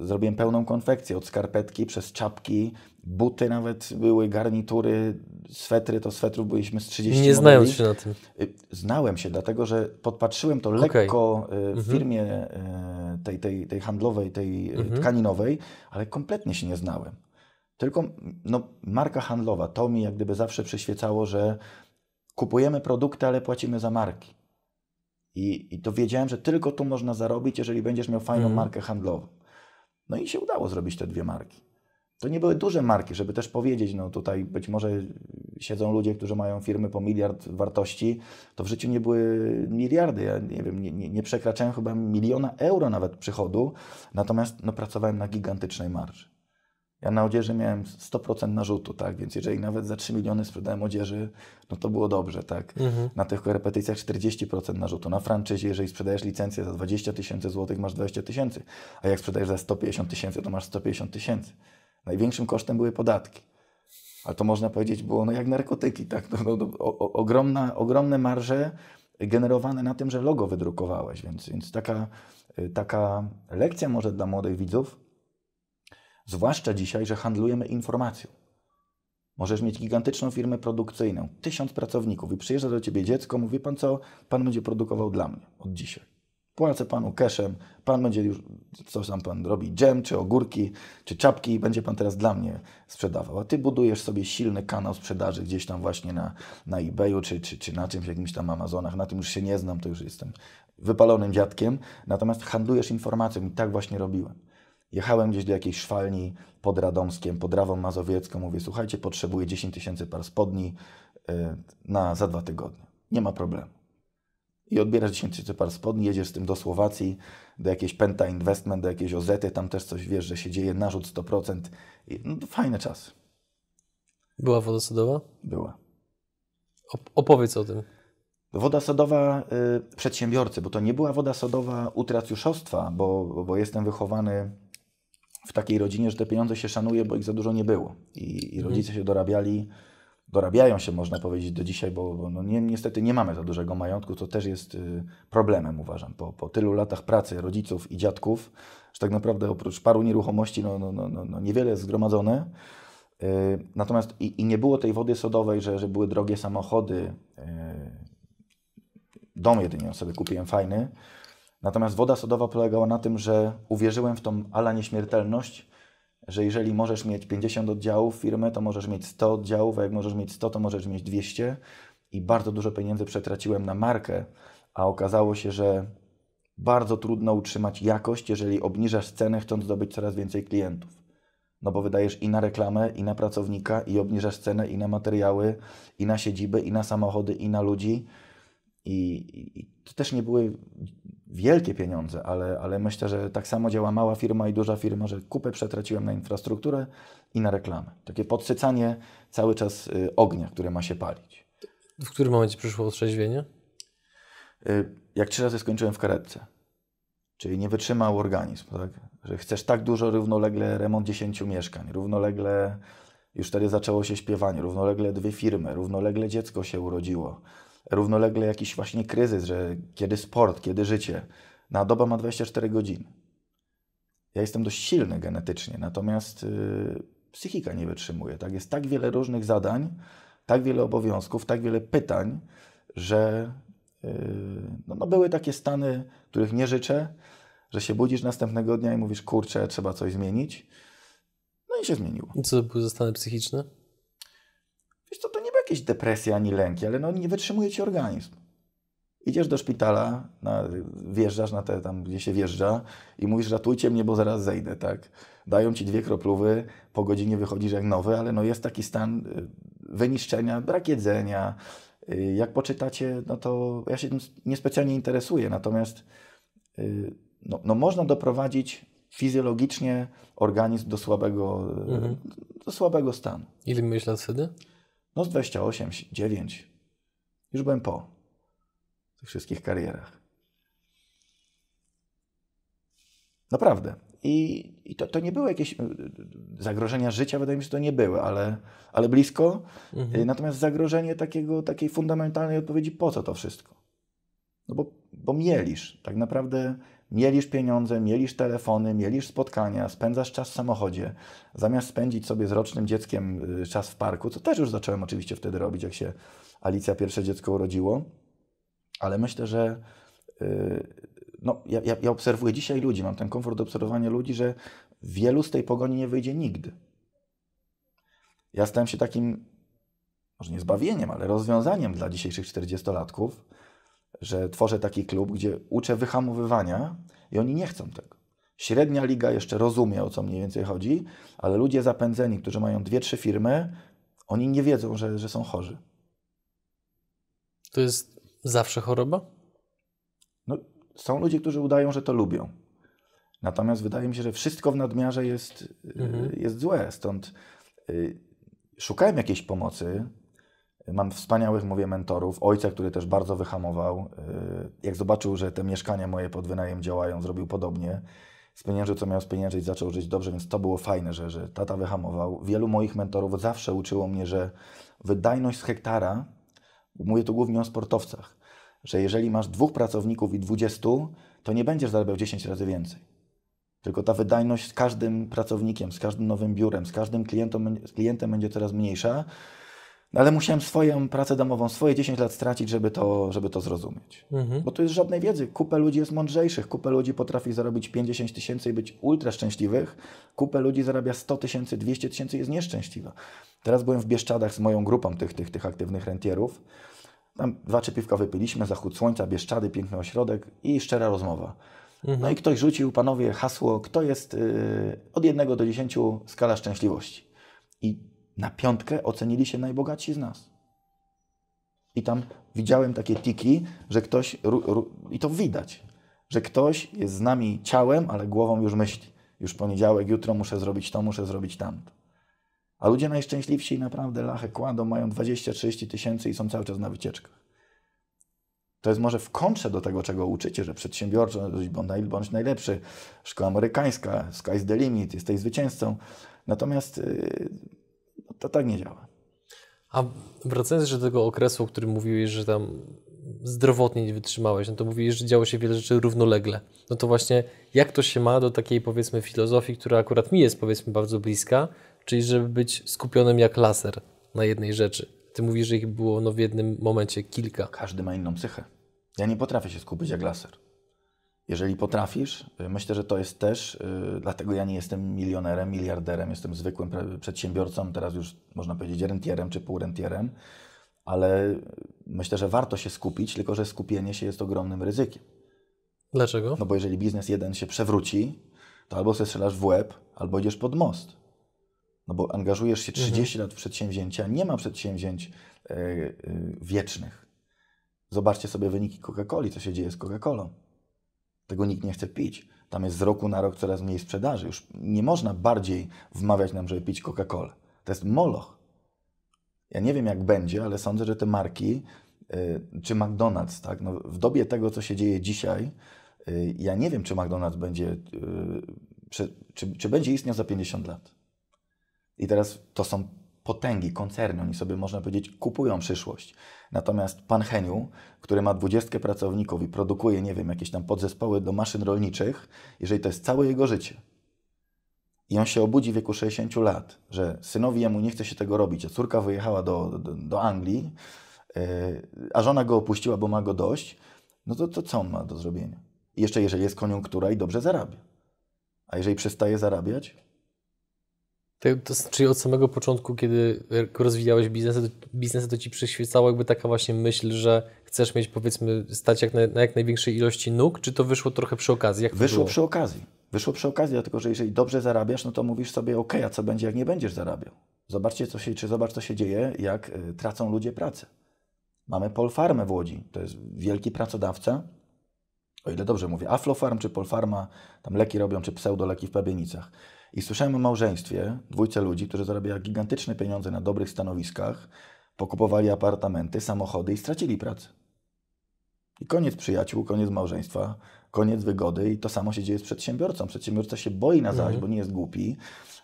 [0.00, 2.72] zrobiłem pełną konfekcję, od skarpetki przez czapki,
[3.04, 5.14] buty nawet były, garnitury,
[5.50, 8.14] swetry, to swetrów byliśmy z 30 Nie znając się na tym.
[8.40, 11.74] Y, znałem się, dlatego że podpatrzyłem to lekko okay.
[11.74, 11.84] w mhm.
[11.84, 15.00] firmie y, tej, tej, tej handlowej, tej y, mhm.
[15.00, 15.58] tkaninowej,
[15.90, 17.12] ale kompletnie się nie znałem.
[17.76, 18.04] Tylko
[18.44, 21.58] no, marka handlowa, to mi jak gdyby zawsze przyświecało, że
[22.34, 24.34] kupujemy produkty, ale płacimy za marki.
[25.34, 28.54] I, I to wiedziałem, że tylko tu można zarobić, jeżeli będziesz miał fajną mhm.
[28.54, 29.26] markę handlową.
[30.08, 31.60] No i się udało zrobić te dwie marki.
[32.18, 35.02] To nie były duże marki, żeby też powiedzieć, no tutaj być może
[35.60, 38.20] siedzą ludzie, którzy mają firmy po miliard wartości,
[38.54, 39.38] to w życiu nie były
[39.70, 40.22] miliardy.
[40.22, 43.72] Ja nie wiem, nie, nie, nie przekraczałem chyba miliona euro nawet przychodu,
[44.14, 46.35] natomiast no, pracowałem na gigantycznej marży.
[47.02, 49.16] Ja na odzieży miałem 100% narzutu, tak?
[49.16, 51.28] Więc jeżeli nawet za 3 miliony sprzedałem odzieży,
[51.70, 52.74] no to było dobrze, tak?
[52.76, 53.10] Mhm.
[53.16, 55.10] Na tych korepetycjach 40% narzutu.
[55.10, 58.62] Na franczyzie, jeżeli sprzedajesz licencję za 20 tysięcy złotych, masz 20 tysięcy.
[59.02, 61.52] A jak sprzedajesz za 150 tysięcy, to masz 150 tysięcy.
[62.06, 63.42] Największym kosztem były podatki.
[64.24, 66.30] Ale to można powiedzieć było no, jak narkotyki, tak?
[66.30, 68.70] No, no, no o, ogromna, ogromne marże
[69.20, 71.22] generowane na tym, że logo wydrukowałeś.
[71.22, 72.06] Więc, więc taka,
[72.74, 75.05] taka lekcja może dla młodych widzów,
[76.26, 78.30] Zwłaszcza dzisiaj, że handlujemy informacją.
[79.38, 84.00] Możesz mieć gigantyczną firmę produkcyjną, tysiąc pracowników i przyjeżdża do ciebie dziecko, mówi pan co,
[84.28, 86.04] pan będzie produkował dla mnie od dzisiaj.
[86.54, 88.42] Płacę panu cashem, pan będzie już,
[88.86, 90.72] co tam pan robi, dżem, czy ogórki,
[91.04, 93.38] czy czapki i będzie pan teraz dla mnie sprzedawał.
[93.38, 96.34] A ty budujesz sobie silny kanał sprzedaży gdzieś tam właśnie na,
[96.66, 98.96] na eBayu, czy, czy, czy na czymś, jakimś tam Amazonach.
[98.96, 100.32] Na tym już się nie znam, to już jestem
[100.78, 101.78] wypalonym dziadkiem.
[102.06, 104.34] Natomiast handlujesz informacją i tak właśnie robiłem.
[104.92, 108.38] Jechałem gdzieś do jakiejś szwalni pod Radomskiem, pod Rawą Mazowiecką.
[108.38, 110.74] Mówię, słuchajcie, potrzebuję 10 tysięcy par spodni
[111.30, 112.86] y, na, za dwa tygodnie.
[113.10, 113.70] Nie ma problemu.
[114.70, 117.16] I odbierasz 10 tysięcy par spodni, jedziesz z tym do Słowacji,
[117.58, 121.06] do jakiejś Penta Investment, do jakiejś Ozety, tam też coś wiesz, że się dzieje, narzut
[121.06, 121.60] 100%.
[122.08, 123.10] I, no, fajne czasy.
[124.38, 125.20] Była woda sodowa?
[125.44, 125.78] Była.
[127.14, 127.82] Opowiedz o tym.
[128.52, 129.42] Woda sodowa
[129.92, 134.50] y, przedsiębiorcy, bo to nie była woda sodowa utracjuszostwa, bo, bo jestem wychowany
[135.46, 137.94] w takiej rodzinie, że te pieniądze się szanuje, bo ich za dużo nie było.
[138.14, 138.68] I, i mhm.
[138.68, 139.68] rodzice się dorabiali,
[140.28, 143.74] dorabiają się, można powiedzieć, do dzisiaj, bo, bo no nie, niestety nie mamy za dużego
[143.74, 146.14] majątku, co też jest y, problemem, uważam.
[146.14, 148.52] Po, po tylu latach pracy rodziców i dziadków,
[148.92, 152.50] że tak naprawdę oprócz paru nieruchomości, no, no, no, no, no niewiele jest zgromadzone.
[153.22, 153.26] Y,
[153.74, 157.14] natomiast i, i, nie było tej wody sodowej, że, że były drogie samochody.
[159.36, 160.88] Dom jedynie sobie kupiłem fajny.
[161.62, 165.68] Natomiast woda sodowa polegała na tym, że uwierzyłem w tą ala nieśmiertelność,
[166.28, 170.14] że jeżeli możesz mieć 50 oddziałów firmy, to możesz mieć 100 oddziałów, a jak możesz
[170.14, 171.56] mieć 100, to możesz mieć 200
[172.12, 174.24] i bardzo dużo pieniędzy przetraciłem na markę,
[174.74, 175.86] a okazało się, że
[176.58, 181.06] bardzo trudno utrzymać jakość, jeżeli obniżasz cenę, chcąc zdobyć coraz więcej klientów.
[181.62, 185.56] No bo wydajesz i na reklamę, i na pracownika, i obniżasz cenę, i na materiały,
[185.98, 188.06] i na siedziby, i na samochody, i na ludzi.
[188.84, 190.52] I, i to też nie były
[191.36, 195.20] wielkie pieniądze, ale, ale myślę, że tak samo działa mała firma i duża firma, że
[195.20, 196.86] kupę przetraciłem na infrastrukturę
[197.34, 197.90] i na reklamę.
[198.04, 198.96] Takie podsycanie
[199.30, 201.46] cały czas y, ognia, które ma się palić.
[202.04, 203.44] W którym momencie przyszło otrzeźwienie?
[204.66, 206.46] Y, jak trzy razy skończyłem w karetce,
[207.36, 208.90] czyli nie wytrzymał organizm, tak?
[209.24, 212.78] że chcesz tak dużo równolegle remont 10 mieszkań, równolegle
[213.34, 217.40] już wtedy zaczęło się śpiewanie, równolegle dwie firmy, równolegle dziecko się urodziło,
[217.90, 221.26] równolegle jakiś właśnie kryzys, że kiedy sport, kiedy życie.
[221.70, 223.12] Na doba ma 24 godziny.
[224.34, 228.38] Ja jestem dość silny genetycznie, natomiast yy, psychika nie wytrzymuje.
[228.38, 228.52] Tak?
[228.52, 229.94] Jest tak wiele różnych zadań,
[230.46, 232.40] tak wiele obowiązków, tak wiele pytań,
[232.96, 233.52] że
[234.02, 234.10] yy,
[234.86, 237.14] no, no były takie stany, których nie życzę,
[237.70, 240.66] że się budzisz następnego dnia i mówisz, kurczę, trzeba coś zmienić.
[241.70, 242.32] No i się zmieniło.
[242.34, 243.64] I co to były za stany psychiczne?
[245.10, 248.30] Wiesz co, to jakieś depresje ani lęki, ale no nie wytrzymuje ci organizm.
[249.26, 250.64] Idziesz do szpitala, na,
[251.08, 252.80] wjeżdżasz na te tam, gdzie się wjeżdża
[253.18, 255.08] i mówisz, ratujcie mnie, bo zaraz zejdę, tak?
[255.46, 259.48] Dają ci dwie kroplówy, po godzinie wychodzisz jak nowy, ale no jest taki stan y,
[259.88, 261.54] wyniszczenia, brak jedzenia.
[262.12, 266.04] Y, Jak poczytacie, no to ja się tym niespecjalnie interesuję, natomiast
[266.78, 267.14] y,
[267.46, 272.16] no, no można doprowadzić fizjologicznie organizm do słabego, Mhm.
[272.66, 273.44] do słabego stanu.
[273.66, 274.48] Ile lat wtedy?
[275.16, 276.70] No z 28, 9.
[277.52, 278.06] Już byłem po
[279.20, 280.12] tych wszystkich karierach.
[283.50, 283.94] Naprawdę.
[284.22, 287.70] I, i to, to nie były jakieś y, y, zagrożenia życia, wydaje mi się, że
[287.70, 288.56] to nie były, ale,
[288.92, 289.62] ale blisko.
[289.92, 290.20] Mhm.
[290.22, 293.74] Y, Natomiast zagrożenie takiego, takiej fundamentalnej odpowiedzi, po co to wszystko?
[294.68, 296.78] No bo, bo mielisz, tak naprawdę
[297.10, 301.14] mielisz pieniądze, mielisz telefony, mielisz spotkania, spędzasz czas w samochodzie.
[301.54, 305.36] Zamiast spędzić sobie z rocznym dzieckiem y, czas w parku, co też już zacząłem oczywiście
[305.36, 306.12] wtedy robić, jak się
[306.60, 308.04] Alicja pierwsze dziecko urodziło,
[309.00, 309.82] ale myślę, że
[310.42, 311.06] y,
[311.42, 314.54] no, ja, ja, obserwuję dzisiaj ludzi, mam ten komfort obserwowania ludzi, że
[315.02, 316.72] wielu z tej pogoni nie wyjdzie nigdy.
[318.52, 319.44] Ja stałem się takim,
[320.40, 323.30] może nie zbawieniem, ale rozwiązaniem dla dzisiejszych 40-latków,
[324.20, 326.96] że tworzę taki klub, gdzie uczę wyhamowywania
[327.32, 328.16] i oni nie chcą tego.
[328.56, 331.04] Średnia liga jeszcze rozumie, o co mniej więcej chodzi,
[331.38, 333.76] ale ludzie zapędzeni, którzy mają dwie, trzy firmy,
[334.26, 335.78] oni nie wiedzą, że, że są chorzy.
[337.72, 339.20] To jest zawsze choroba?
[340.46, 340.58] No,
[340.96, 342.48] są ludzie, którzy udają, że to lubią.
[343.42, 346.32] Natomiast wydaje mi się, że wszystko w nadmiarze jest, y, Mhm.
[346.40, 346.92] jest złe.
[346.92, 347.32] Stąd
[347.90, 348.20] y,
[348.78, 350.04] szukałem jakiejś pomocy.
[350.92, 352.38] Mam wspaniałych, mówię, mentorów.
[352.40, 354.10] Ojca, który też bardzo wyhamował.
[354.18, 358.00] Y, jak zobaczył, że te mieszkania moje pod wynajem działają, zrobił podobnie.
[358.54, 362.40] Spieniężył, co miał spieniężyć, zaczął żyć dobrze, więc to było fajne, że, że tata wyhamował.
[362.44, 364.50] Wielu moich mentorów zawsze uczyło mnie, że
[365.04, 366.24] wydajność z hektara,
[366.98, 368.36] mówię tu głównie o sportowcach,
[368.84, 373.00] że jeżeli masz dwóch pracowników i dwudziestu, to nie będziesz zarabiał 10 razy więcej.
[373.82, 378.48] Tylko ta wydajność z każdym pracownikiem, z każdym nowym biurem, z każdym klientem, klientem będzie
[378.48, 379.24] coraz mniejsza.
[380.12, 384.24] No ale musiałem swoją pracę domową, swoje 10 lat stracić, żeby to, żeby to zrozumieć.
[384.32, 384.62] Mhm.
[384.62, 385.46] Bo tu jest żadnej wiedzy.
[385.46, 386.68] Kupę ludzi jest mądrzejszych.
[386.68, 389.96] Kupę ludzi potrafi zarobić 50 tysięcy i być ultra szczęśliwych.
[390.36, 393.12] Kupę ludzi zarabia 100 tysięcy, 200 tysięcy i jest nieszczęśliwa.
[393.62, 396.62] Teraz byłem w Bieszczadach z moją grupą tych, tych, tych aktywnych rentierów.
[397.36, 401.56] Tam dwa trzy piwka wypiliśmy, zachód słońca, Bieszczady, piękny ośrodek i szczera rozmowa.
[402.20, 407.26] No i ktoś rzucił, panowie, hasło, kto jest y, od 1 do 10 skala szczęśliwości.
[407.82, 407.98] I
[408.36, 410.50] na piątkę ocenili się najbogatsi z nas.
[411.94, 412.22] I tam
[412.54, 415.82] widziałem takie tiki, że ktoś, ru, ru, i to widać,
[416.28, 419.12] że ktoś jest z nami ciałem, ale głową już myśli.
[419.40, 421.92] Już poniedziałek, jutro muszę zrobić to, muszę zrobić tamto.
[422.78, 427.46] A ludzie najszczęśliwsi naprawdę lachę kładą, mają 20-30 tysięcy i są cały czas na wycieczkach.
[428.80, 432.80] To jest może w kontrze do tego, czego uczycie, że przedsiębiorczość, bądź, naj- bądź najlepszy,
[433.24, 435.96] szkoła amerykańska, sky's the limit, jesteś zwycięzcą.
[436.46, 437.48] Natomiast yy,
[438.38, 439.06] to tak nie działa.
[439.90, 440.04] A
[440.44, 442.82] wracając jeszcze do tego okresu, o którym mówiłeś, że tam
[443.42, 446.60] zdrowotnie nie wytrzymałeś, no to mówiłeś, że działo się wiele rzeczy równolegle.
[446.90, 447.44] No to właśnie
[447.74, 451.68] jak to się ma do takiej powiedzmy filozofii, która akurat mi jest powiedzmy bardzo bliska,
[452.04, 454.00] czyli żeby być skupionym jak laser
[454.34, 455.12] na jednej rzeczy.
[455.34, 457.66] Ty mówisz, że ich było no, w jednym momencie kilka.
[457.66, 458.64] Każdy ma inną psychę.
[459.18, 460.65] Ja nie potrafię się skupić jak laser.
[461.48, 466.30] Jeżeli potrafisz, y, myślę, że to jest też, y, dlatego ja nie jestem milionerem, miliarderem,
[466.30, 470.30] jestem zwykłym przedsiębiorcą, teraz już można powiedzieć rentierem czy półrentierem,
[471.04, 471.54] ale
[472.06, 475.22] myślę, że warto się skupić, tylko że skupienie się jest ogromnym ryzykiem.
[476.12, 476.56] Dlaczego?
[476.58, 478.38] No bo jeżeli biznes jeden się przewróci,
[478.88, 481.16] to albo sobie strzelasz w łeb, albo idziesz pod most.
[482.08, 485.30] No bo angażujesz się 30 lat w przedsięwzięcia, nie ma przedsięwzięć
[485.70, 486.14] e, e,
[486.62, 487.26] wiecznych.
[488.10, 490.48] Zobaczcie sobie wyniki Coca-Coli, co się dzieje z Coca-Colą.
[491.46, 492.48] Tego nikt nie chce pić.
[492.70, 494.46] Tam jest z roku na rok coraz mniej sprzedaży.
[494.46, 497.50] Już nie można bardziej wmawiać nam, żeby pić Coca-Colę.
[497.84, 498.58] To jest moloch.
[499.70, 501.82] Ja nie wiem, jak będzie, ale sądzę, że te marki,
[502.34, 505.70] y, czy McDonald's, tak, no, w dobie tego, co się dzieje dzisiaj,
[506.28, 507.96] y, ja nie wiem, czy McDonald's będzie, y,
[509.10, 511.14] czy, czy, czy będzie istniał za 50 lat.
[512.18, 513.08] I teraz to są
[513.46, 516.34] potęgi, koncerny, oni sobie, można powiedzieć, kupują przyszłość.
[516.72, 517.88] Natomiast pan Heniu,
[518.20, 522.48] który ma 20 pracowników i produkuje, nie wiem, jakieś tam podzespoły do maszyn rolniczych,
[522.80, 523.94] jeżeli to jest całe jego życie,
[525.30, 528.56] i on się obudzi w wieku 60 lat, że synowi jemu nie chce się tego
[528.56, 530.90] robić, a córka wyjechała do, do, do Anglii,
[531.56, 533.96] yy, a żona go opuściła, bo ma go dość,
[534.46, 535.80] no to, to co on ma do zrobienia?
[536.16, 537.96] I jeszcze jeżeli jest koniunktura i dobrze zarabia.
[538.86, 540.25] A jeżeli przestaje zarabiać,
[541.58, 543.64] to, to, czyli od samego początku, kiedy
[543.98, 548.86] rozwijałeś biznes, to, biznes, to ci przyświecała jakby taka właśnie myśl, że chcesz mieć powiedzmy
[548.90, 552.04] stać jak na, na jak największej ilości nóg, czy to wyszło trochę przy okazji?
[552.04, 553.04] Jak wyszło przy okazji.
[553.32, 556.42] Wyszło przy okazji, dlatego że jeżeli dobrze zarabiasz, no to mówisz sobie, ok, a co
[556.42, 557.54] będzie, jak nie będziesz zarabiał?
[557.88, 561.06] Zobaczcie, co się, czy zobacz, co się dzieje, jak y, tracą ludzie pracę.
[561.88, 564.62] Mamy Polfarmę w Łodzi, to jest wielki pracodawca,
[565.64, 567.48] o ile dobrze mówię, Aflofarm czy Polfarma,
[567.82, 569.70] tam leki robią, czy pseudoleki w Pabienicach.
[570.16, 574.68] I słyszałem o małżeństwie, dwójce ludzi, którzy zarabiali gigantyczne pieniądze na dobrych stanowiskach,
[575.16, 577.68] pokupowali apartamenty, samochody i stracili pracę.
[579.00, 580.74] I koniec przyjaciół, koniec małżeństwa,
[581.10, 583.26] koniec wygody i to samo się dzieje z przedsiębiorcą.
[583.26, 584.60] Przedsiębiorca się boi na zaś, mm.
[584.60, 585.36] bo nie jest głupi,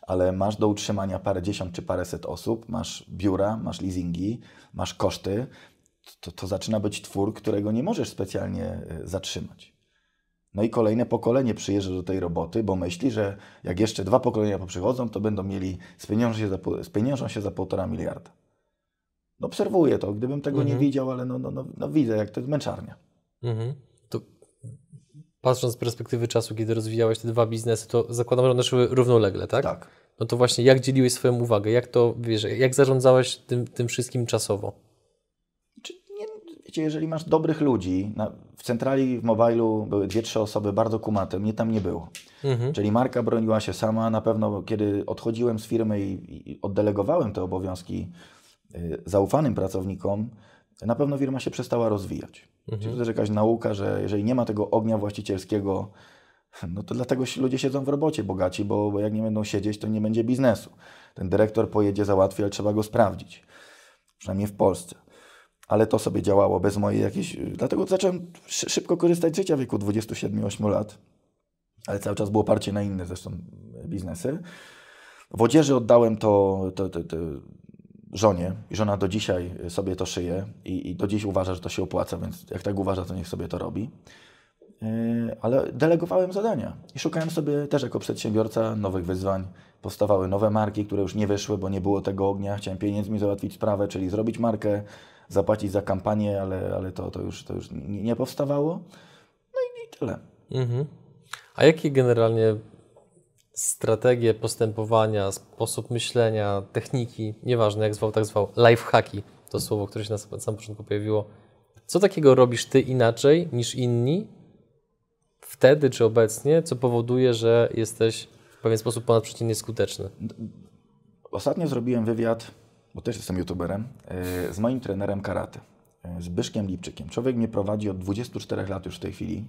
[0.03, 4.41] ale masz do utrzymania parę dziesiąt czy paręset osób, masz biura, masz leasingi,
[4.75, 5.47] masz koszty,
[6.21, 9.73] to, to zaczyna być twór, którego nie możesz specjalnie e, zatrzymać.
[10.55, 14.59] No i kolejne pokolenie przyjeżdża do tej roboty, bo myśli, że jak jeszcze dwa pokolenia
[14.59, 18.31] poprzychodzą, to będą mieli, spieniążą się za, spieniążą się za półtora miliarda.
[19.41, 20.77] No obserwuję to, gdybym tego mhm.
[20.77, 22.95] nie widział, ale no, no, no, no, widzę, jak to jest męczarnia.
[23.43, 23.75] Mhm.
[24.09, 24.21] To
[25.41, 29.47] patrząc z perspektywy czasu, kiedy rozwijałeś te dwa biznesy, to zakładam, że one szły równolegle,
[29.47, 29.65] tak?
[29.65, 29.89] Tak.
[30.21, 31.71] No to właśnie, jak dzieliłeś swoją uwagę?
[31.71, 34.73] Jak to, wiesz, jak zarządzałeś tym, tym wszystkim czasowo?
[36.73, 40.99] Wiecie, jeżeli masz dobrych ludzi, na, w centrali w mobilu były dwie, trzy osoby bardzo
[40.99, 42.09] kumate, mnie tam nie było.
[42.45, 42.73] Mhm.
[42.73, 44.11] Czyli marka broniła się sama.
[44.11, 48.09] Na pewno, kiedy odchodziłem z firmy i, i oddelegowałem te obowiązki
[48.75, 50.31] y, zaufanym pracownikom,
[50.87, 52.49] na pewno firma się przestała rozwijać.
[52.61, 52.83] Mhm.
[52.83, 55.91] Czyli to też jakaś nauka, że jeżeli nie ma tego ognia właścicielskiego,
[56.69, 59.89] no to dlatego ludzie siedzą w robocie bogaci, bo, bo jak nie będą siedzieć, to
[59.89, 60.71] nie będzie biznesu.
[61.15, 63.43] Ten dyrektor pojedzie, załatwi, ale trzeba go sprawdzić.
[64.19, 65.02] Przynajmniej w Polsce
[65.73, 67.37] ale to sobie działało bez mojej jakiejś...
[67.37, 70.99] Dlatego zacząłem szybko korzystać z życia w wieku 27-8 lat,
[71.87, 73.31] ale cały czas było oparcie na inne zresztą
[73.87, 74.39] biznesy.
[75.31, 77.17] W odzieży oddałem to, to, to, to
[78.13, 81.69] żonie i żona do dzisiaj sobie to szyje i, i do dziś uważa, że to
[81.69, 83.91] się opłaca, więc jak tak uważa, to niech sobie to robi.
[84.83, 89.45] Yy, ale delegowałem zadania i szukałem sobie też jako przedsiębiorca nowych wyzwań.
[89.83, 92.57] Powstawały nowe marki, które już nie wyszły, bo nie było tego ognia.
[92.57, 94.83] Chciałem pieniędzmi załatwić sprawę, czyli zrobić markę,
[95.33, 98.75] zapłacić za kampanię, ale, ale to, to już, to już nie, powstawało.
[99.55, 100.19] No i, i tyle.
[100.51, 100.87] Mhm.
[101.55, 102.57] A jakie generalnie
[103.55, 110.13] strategie postępowania, sposób myślenia, techniki, nieważne jak zwał, tak zwał, lifehacki, to słowo, które się
[110.13, 111.25] na samym początku pojawiło.
[111.87, 114.27] Co takiego robisz ty inaczej niż inni
[115.41, 120.11] wtedy czy obecnie, co powoduje, że jesteś w pewien sposób ponadprzeciętnie skuteczny?
[121.31, 122.51] Ostatnio zrobiłem wywiad
[122.95, 125.61] bo też jestem youtuberem, e, z moim trenerem karate,
[126.03, 127.09] e, z Byszkiem Lipczykiem.
[127.09, 129.45] Człowiek mnie prowadzi od 24 lat już w tej chwili.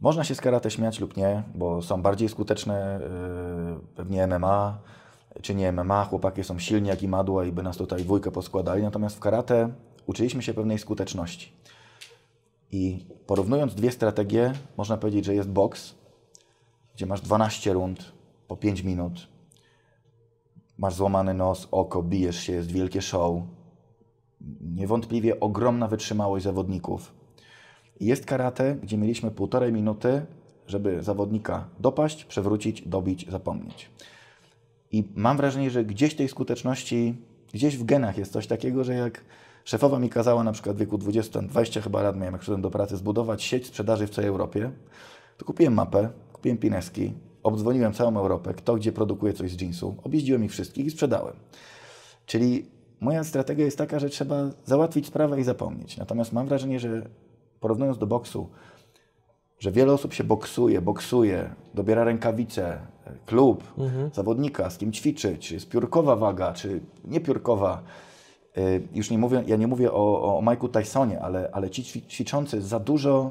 [0.00, 3.00] Można się z karate śmiać lub nie, bo są bardziej skuteczne e,
[3.96, 4.78] pewnie MMA,
[5.42, 6.04] czy nie MMA.
[6.04, 8.82] Chłopaki są silni jak i madła i by nas tutaj dwójkę poskładali.
[8.82, 9.68] Natomiast w karate
[10.06, 11.52] uczyliśmy się pewnej skuteczności.
[12.72, 15.94] I porównując dwie strategie, można powiedzieć, że jest boks,
[16.94, 18.12] gdzie masz 12 rund
[18.48, 19.28] po 5 minut,
[20.78, 23.42] masz złamany nos, oko, bijesz się, jest wielkie show.
[24.60, 27.14] Niewątpliwie ogromna wytrzymałość zawodników.
[28.00, 30.26] Jest karate, gdzie mieliśmy półtorej minuty,
[30.66, 33.90] żeby zawodnika dopaść, przewrócić, dobić, zapomnieć.
[34.92, 37.16] I mam wrażenie, że gdzieś tej skuteczności,
[37.52, 39.24] gdzieś w genach jest coś takiego, że jak
[39.64, 42.70] szefowa mi kazała na przykład w wieku 20, 20 chyba lat miałem, jak szedłem do
[42.70, 44.70] pracy, zbudować sieć sprzedaży w całej Europie,
[45.38, 47.12] to kupiłem mapę, kupiłem pineski,
[47.46, 51.36] obdzwoniłem całą Europę, kto gdzie produkuje coś z jeansu, objeździłem ich wszystkich i sprzedałem.
[52.26, 52.66] Czyli
[53.00, 55.96] moja strategia jest taka, że trzeba załatwić sprawę i zapomnieć.
[55.96, 57.08] Natomiast mam wrażenie, że
[57.60, 58.48] porównując do boksu,
[59.58, 62.78] że wiele osób się boksuje, boksuje, dobiera rękawice,
[63.26, 64.10] klub, mhm.
[64.14, 67.82] zawodnika, z kim ćwiczyć, czy jest piórkowa waga, czy niepiórkowa.
[68.58, 72.62] Y, już nie mówię, ja nie mówię o, o Mike'u Tysonie, ale, ale ci ćwiczący
[72.62, 73.30] za dużo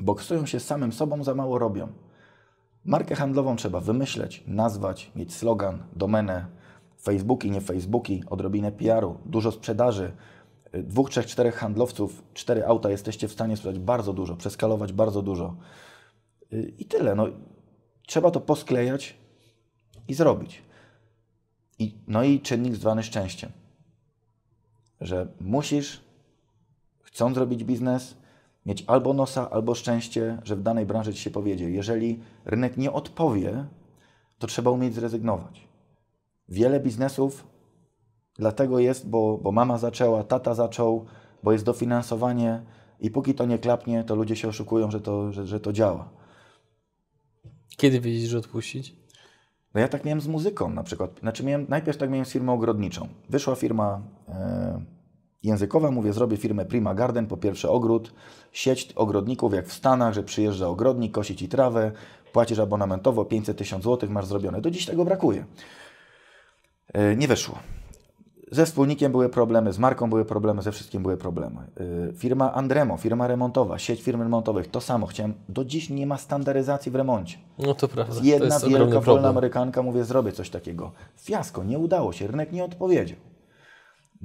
[0.00, 1.88] boksują się z samym sobą, za mało robią.
[2.84, 6.46] Markę handlową trzeba wymyśleć, nazwać, mieć slogan, domenę,
[7.02, 10.12] Facebooki, nie Facebooki, odrobinę PR-u, dużo sprzedaży.
[10.72, 15.56] Dwóch, trzech, czterech handlowców, cztery auta jesteście w stanie sprzedać bardzo dużo, przeskalować bardzo dużo.
[16.78, 17.14] I tyle.
[17.14, 17.26] No,
[18.06, 19.16] trzeba to posklejać
[20.08, 20.62] i zrobić.
[21.78, 23.50] I, no i czynnik zwany szczęściem.
[25.00, 26.00] Że musisz,
[27.02, 28.16] chcąc zrobić biznes,
[28.66, 31.70] mieć albo nosa, albo szczęście, że w danej branży ci się powiedzie.
[31.70, 33.64] Jeżeli rynek nie odpowie,
[34.38, 35.68] to trzeba umieć zrezygnować.
[36.48, 37.46] Wiele biznesów
[38.38, 41.04] dlatego jest, bo, bo mama zaczęła, tata zaczął,
[41.42, 42.62] bo jest dofinansowanie
[43.00, 46.08] i póki to nie klapnie, to ludzie się oszukują, że to, że, że to działa.
[47.76, 48.96] Kiedy wiedzieć, że odpuścić?
[49.74, 51.20] No ja tak miałem z muzyką na przykład.
[51.20, 53.08] Znaczy miałem, najpierw tak miałem z firmą ogrodniczą.
[53.28, 54.84] Wyszła firma e,
[55.44, 58.12] językowa, mówię, zrobię firmę Prima Garden, po pierwsze ogród,
[58.52, 61.92] sieć ogrodników jak w Stanach, że przyjeżdża ogrodnik, kosi Ci trawę,
[62.32, 64.60] płacisz abonamentowo 500 tysięcy złotych, masz zrobione.
[64.60, 65.44] Do dziś tego brakuje.
[66.92, 67.58] E, nie wyszło.
[68.50, 71.56] Ze wspólnikiem były problemy, z marką były problemy, ze wszystkim były problemy.
[72.10, 75.34] E, firma Andremo, firma remontowa, sieć firm remontowych, to samo chciałem.
[75.48, 77.38] Do dziś nie ma standaryzacji w remoncie.
[77.58, 78.20] No to prawda.
[78.22, 79.28] Jedna to jest wielka, wolna.
[79.28, 80.92] Amerykanka, mówię, zrobię coś takiego.
[81.16, 83.18] Fiasko, nie udało się, rynek nie odpowiedział.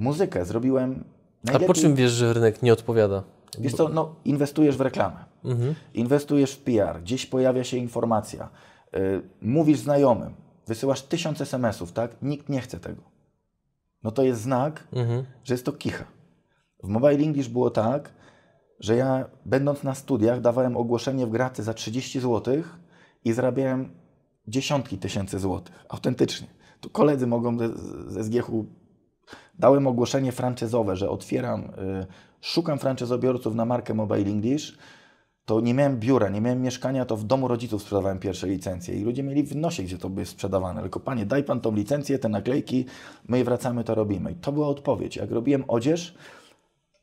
[0.03, 1.03] Muzykę zrobiłem
[1.43, 1.67] A najlepiej.
[1.67, 3.23] po czym wiesz, że rynek nie odpowiada?
[3.59, 5.75] Wiesz co, no, inwestujesz w reklamę, Mhm.
[5.93, 8.49] inwestujesz w PR, gdzieś pojawia się informacja,
[8.97, 10.33] y, mówisz znajomym,
[10.67, 12.21] wysyłasz tysiąc SMS-ów, tak?
[12.21, 13.01] Nikt nie chce tego.
[14.03, 15.25] No to jest znak, Mhm.
[15.43, 16.05] że jest to kicha.
[16.83, 18.13] W Mobile English było tak,
[18.79, 22.63] że ja będąc na studiach dawałem ogłoszenie w graty za 30 zł
[23.25, 23.89] i zarabiałem
[24.47, 25.85] dziesiątki tysięcy złotych.
[25.89, 26.47] Autentycznie.
[26.81, 27.69] Tu koledzy mogą ze,
[28.07, 28.65] ze SGH-u
[29.59, 32.05] dałem ogłoszenie franczyzowe, że otwieram, y,
[32.41, 34.77] szukam franczyzobiorców na markę Mobile English,
[35.45, 39.03] to nie miałem biura, nie miałem mieszkania, to w domu rodziców sprzedawałem pierwsze licencje i
[39.03, 40.81] ludzie mieli w nosie, gdzie to jest sprzedawane.
[40.81, 42.85] Tylko panie, daj pan tą licencję, te naklejki,
[43.27, 44.31] my wracamy, to robimy.
[44.31, 45.15] I to była odpowiedź.
[45.15, 46.15] Jak robiłem odzież,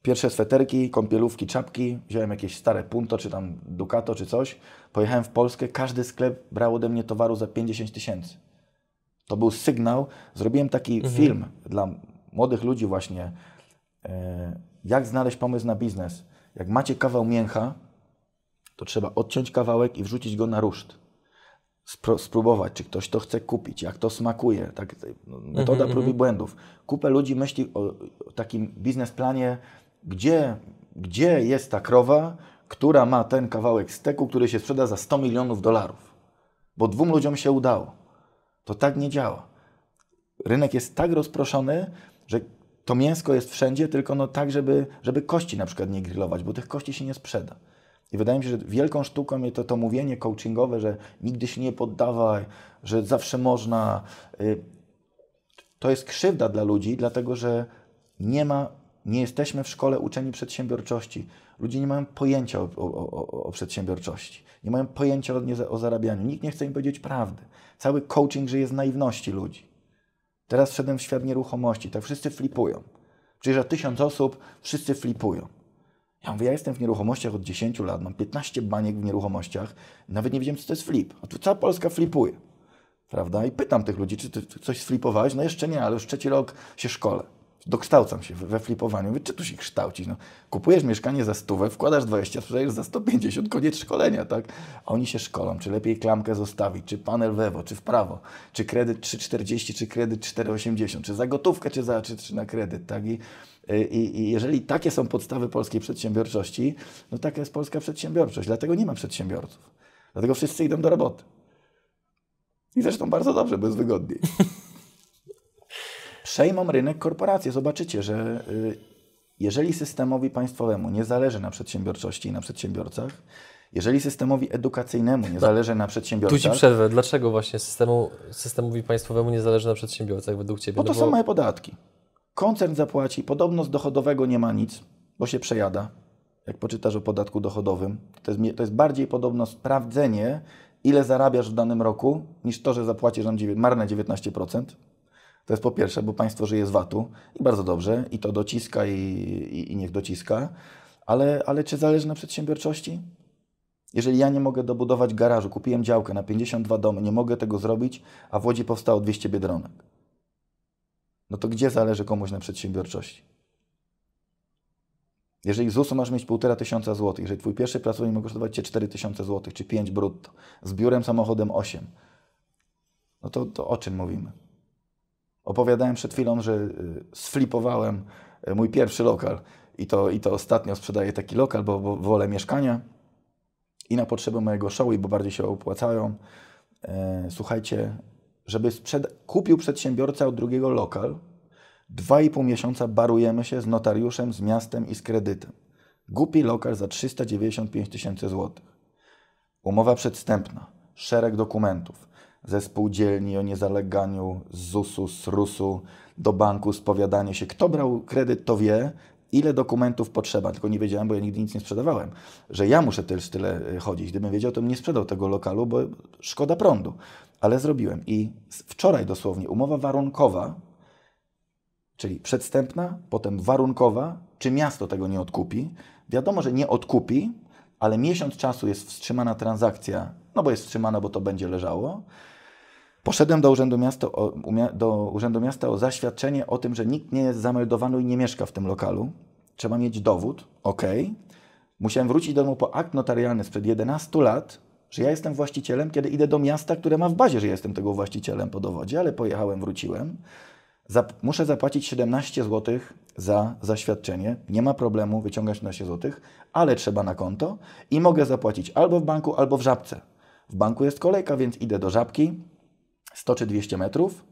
[0.03, 4.57] pierwsze sweterki, kąpielówki, czapki, wziąłem jakieś stare Punto, czy tam Ducato, czy coś,
[4.93, 8.37] pojechałem w Polskę, każdy sklep brał ode mnie towaru za 50 tysięcy.
[9.27, 10.07] To był sygnał.
[10.35, 11.89] Zrobiłem taki film dla
[12.37, 13.33] młodych ludzi właśnie,
[14.05, 16.25] e, jak znaleźć pomysł na biznes.
[16.57, 17.75] Jak macie kawał mięcha,
[18.77, 20.99] to trzeba odciąć kawałek i wrzucić go na ruszt.
[22.19, 24.73] Spróbować, czy ktoś to chce kupić, jak to smakuje.
[24.75, 26.57] Tak, no, metoda prób i błędów.
[26.87, 27.81] Kupę ludzi myśli o,
[28.27, 29.59] o takim biznesplanie,
[30.05, 30.57] gdzie,
[30.97, 32.37] gdzie jest ta krowa,
[32.69, 36.15] która ma ten kawałek steku, który się sprzeda za 100 milionów dolarów.
[36.77, 37.93] Bo dwóm ludziom się udało.
[38.65, 39.47] To tak nie działa.
[40.45, 41.91] Rynek jest tak rozproszony,
[42.27, 42.41] że
[42.85, 46.53] to mięsko jest wszędzie, tylko no tak, żeby, żeby kości na przykład nie grillować, bo
[46.53, 47.57] tych kości się nie sprzeda.
[48.13, 51.61] I wydaje mi się, że wielką sztuką jest to, to mówienie coachingowe, że nigdy się
[51.61, 52.45] nie poddawaj,
[52.83, 54.03] że zawsze można.
[54.41, 54.65] Y,
[55.79, 57.67] To jest krzywda dla ludzi, dlatego że
[58.21, 58.69] nie ma,
[59.07, 61.29] nie jesteśmy w szkole uczeni przedsiębiorczości.
[61.59, 66.23] Ludzie nie mają pojęcia o, o, o, o przedsiębiorczości, nie mają pojęcia o, o zarabianiu.
[66.23, 67.43] Nikt nie chce im powiedzieć prawdy.
[67.79, 69.67] Cały coaching żyje z naiwności ludzi.
[70.49, 72.83] Teraz wszedłem w świat nieruchomości, tak wszyscy flipują.
[73.41, 75.49] Przyjeżdża tysiąc osób, wszyscy flipują.
[76.25, 79.75] Ja mówię, ja jestem w nieruchomościach od 10 lat, mam 15 baniek w nieruchomościach,
[80.09, 81.15] nawet nie wiedziałem, co to jest flip.
[81.23, 82.33] A tu cała Polska flipuje.
[83.09, 83.47] Prawda?
[83.47, 85.35] I pytam tych ludzi, czy ty coś sflipowałeś?
[85.35, 87.23] No jeszcze nie, ale już trzeci rok się szkole.
[87.67, 89.09] Dokształcam się we flipowaniu.
[89.09, 90.07] Mówię, czy tu się kształcić?
[90.07, 90.17] No,
[90.51, 94.45] kupujesz mieszkanie za stówę, wkładasz 20, sprzedajesz za 150, koniec szkolenia, tak?
[94.85, 98.21] A oni się szkolą, czy lepiej klamkę zostawić, czy panel w lewo, czy w prawo,
[98.53, 102.87] czy kredyt 3,40, czy kredyt 4,80, czy za gotówkę, czy, za, czy, czy na kredyt,
[102.87, 103.07] tak?
[103.07, 103.19] I,
[103.91, 106.75] i, I jeżeli takie są podstawy polskiej przedsiębiorczości,
[107.13, 108.47] no taka jest polska przedsiębiorczość.
[108.47, 109.71] Dlatego nie ma przedsiębiorców.
[110.13, 111.25] Dlatego wszyscy idą do roboty.
[112.77, 114.19] I zresztą bardzo dobrze, bo jest wygodniej.
[116.27, 117.53] Przejmą rynek korporacje.
[117.53, 118.79] Zobaczycie, że y,
[119.41, 123.13] jeżeli systemowi państwowemu nie zależy na przedsiębiorczości i na przedsiębiorcach,
[123.73, 126.89] jeżeli systemowi edukacyjnemu nie zależy na Tu Ci przedsiębiorcach, przerwę.
[126.89, 130.77] Dlaczego właśnie systemu, systemowi państwowemu nie zależy na przedsiębiorcach według Ciebie?
[130.77, 131.75] bo to No są małe podatki.
[132.35, 134.81] Koncern zapłaci, podobno z dochodowego nie ma nic,
[135.19, 135.91] bo się przejada.
[136.47, 140.41] Jak poczytasz o podatku dochodowym, to jest, to jest bardziej podobno sprawdzenie,
[140.85, 144.63] ile zarabiasz w danym roku, niż to, że zapłacisz nam marne 19%.
[145.47, 148.87] To jest po pierwsze, bo państwo żyje z VAT-u i bardzo dobrze, i to dociska,
[148.87, 150.49] i, i, i niech dociska.
[151.07, 153.01] Ale, ale czy zależy na przedsiębiorczości?
[153.95, 158.03] Jeżeli ja nie mogę dobudować garażu, kupiłem działkę na 52 domy, nie mogę tego zrobić,
[158.31, 159.73] a w Łodzi powstało 200 biedronek.
[161.31, 163.23] No to gdzie zależy komuś na przedsiębiorczości?
[165.45, 168.89] Jeżeli ZUS-u masz mieć 1,5 tysiąca złotych, jeżeli twój pierwszy pracownik ma kosztować cię 4
[168.89, 170.31] tysiące złotych, czy 5 brutto,
[170.63, 171.87] z biurem samochodem 8,
[173.23, 174.33] no to, to o czym mówimy?
[175.47, 178.05] Opowiadałem przed chwilą, że y, sflipowałem
[178.49, 179.41] y, mój pierwszy lokal
[179.79, 182.81] i to, i to ostatnio sprzedaję taki lokal, bo, bo wolę mieszkania
[183.91, 186.15] i na potrzeby mojego show, bo bardziej się opłacają.
[186.83, 187.97] E, słuchajcie,
[188.47, 188.71] żeby
[189.27, 191.19] kupił przedsiębiorca od drugiego lokal,
[191.91, 195.53] dwa i pół miesiąca barujemy się z notariuszem, z miastem i z kredytem.
[196.09, 198.77] Głupi lokal za 395 tysięcy złotych.
[199.63, 202.09] Umowa przedstępna, szereg dokumentów
[202.47, 205.81] ze spółdzielni o niezaleganiu, z ZUS-u, z RUS-u,
[206.19, 207.47] do banku, spowiadanie się.
[207.47, 208.93] Kto brał kredyt, to wie,
[209.33, 212.11] ile dokumentów potrzeba, tylko nie wiedziałem, bo ja nigdy nic nie sprzedawałem,
[212.51, 214.11] że ja muszę też tyle y, chodzić.
[214.11, 215.79] Gdybym wiedział, to bym nie sprzedał tego lokalu, bo
[216.21, 216.95] szkoda prądu.
[217.41, 218.03] Ale zrobiłem.
[218.07, 220.55] I wczoraj dosłownie umowa warunkowa,
[221.97, 225.71] czyli przedstępna, potem warunkowa, czy miasto tego nie odkupi.
[226.09, 227.33] Wiadomo, że nie odkupi,
[227.81, 232.03] ale miesiąc czasu jest wstrzymana transakcja, no bo jest wstrzymana, bo to będzie leżało.
[233.07, 234.33] Poszedłem do Urzędu, Miasta o,
[234.75, 238.47] do Urzędu Miasta o zaświadczenie o tym, że nikt nie jest zameldowany i nie mieszka
[238.47, 239.11] w tym lokalu.
[239.57, 240.83] Trzeba mieć dowód, ok.
[241.81, 244.59] Musiałem wrócić do domu po akt notarialny sprzed 11 lat,
[244.91, 247.93] że ja jestem właścicielem, kiedy idę do miasta, które ma w bazie, że jestem tego
[247.93, 250.17] właścicielem po dowodzie, ale pojechałem, wróciłem.
[250.89, 252.79] Zap muszę zapłacić 17 zł
[253.17, 254.37] za zaświadczenie.
[254.49, 256.11] Nie ma problemu, wyciągać 17 zł,
[256.53, 257.59] ale trzeba na konto
[257.91, 260.01] i mogę zapłacić albo w banku, albo w żabce.
[260.49, 262.41] W banku jest kolejka, więc idę do żabki,
[263.17, 264.25] 100 czy 200 metrów.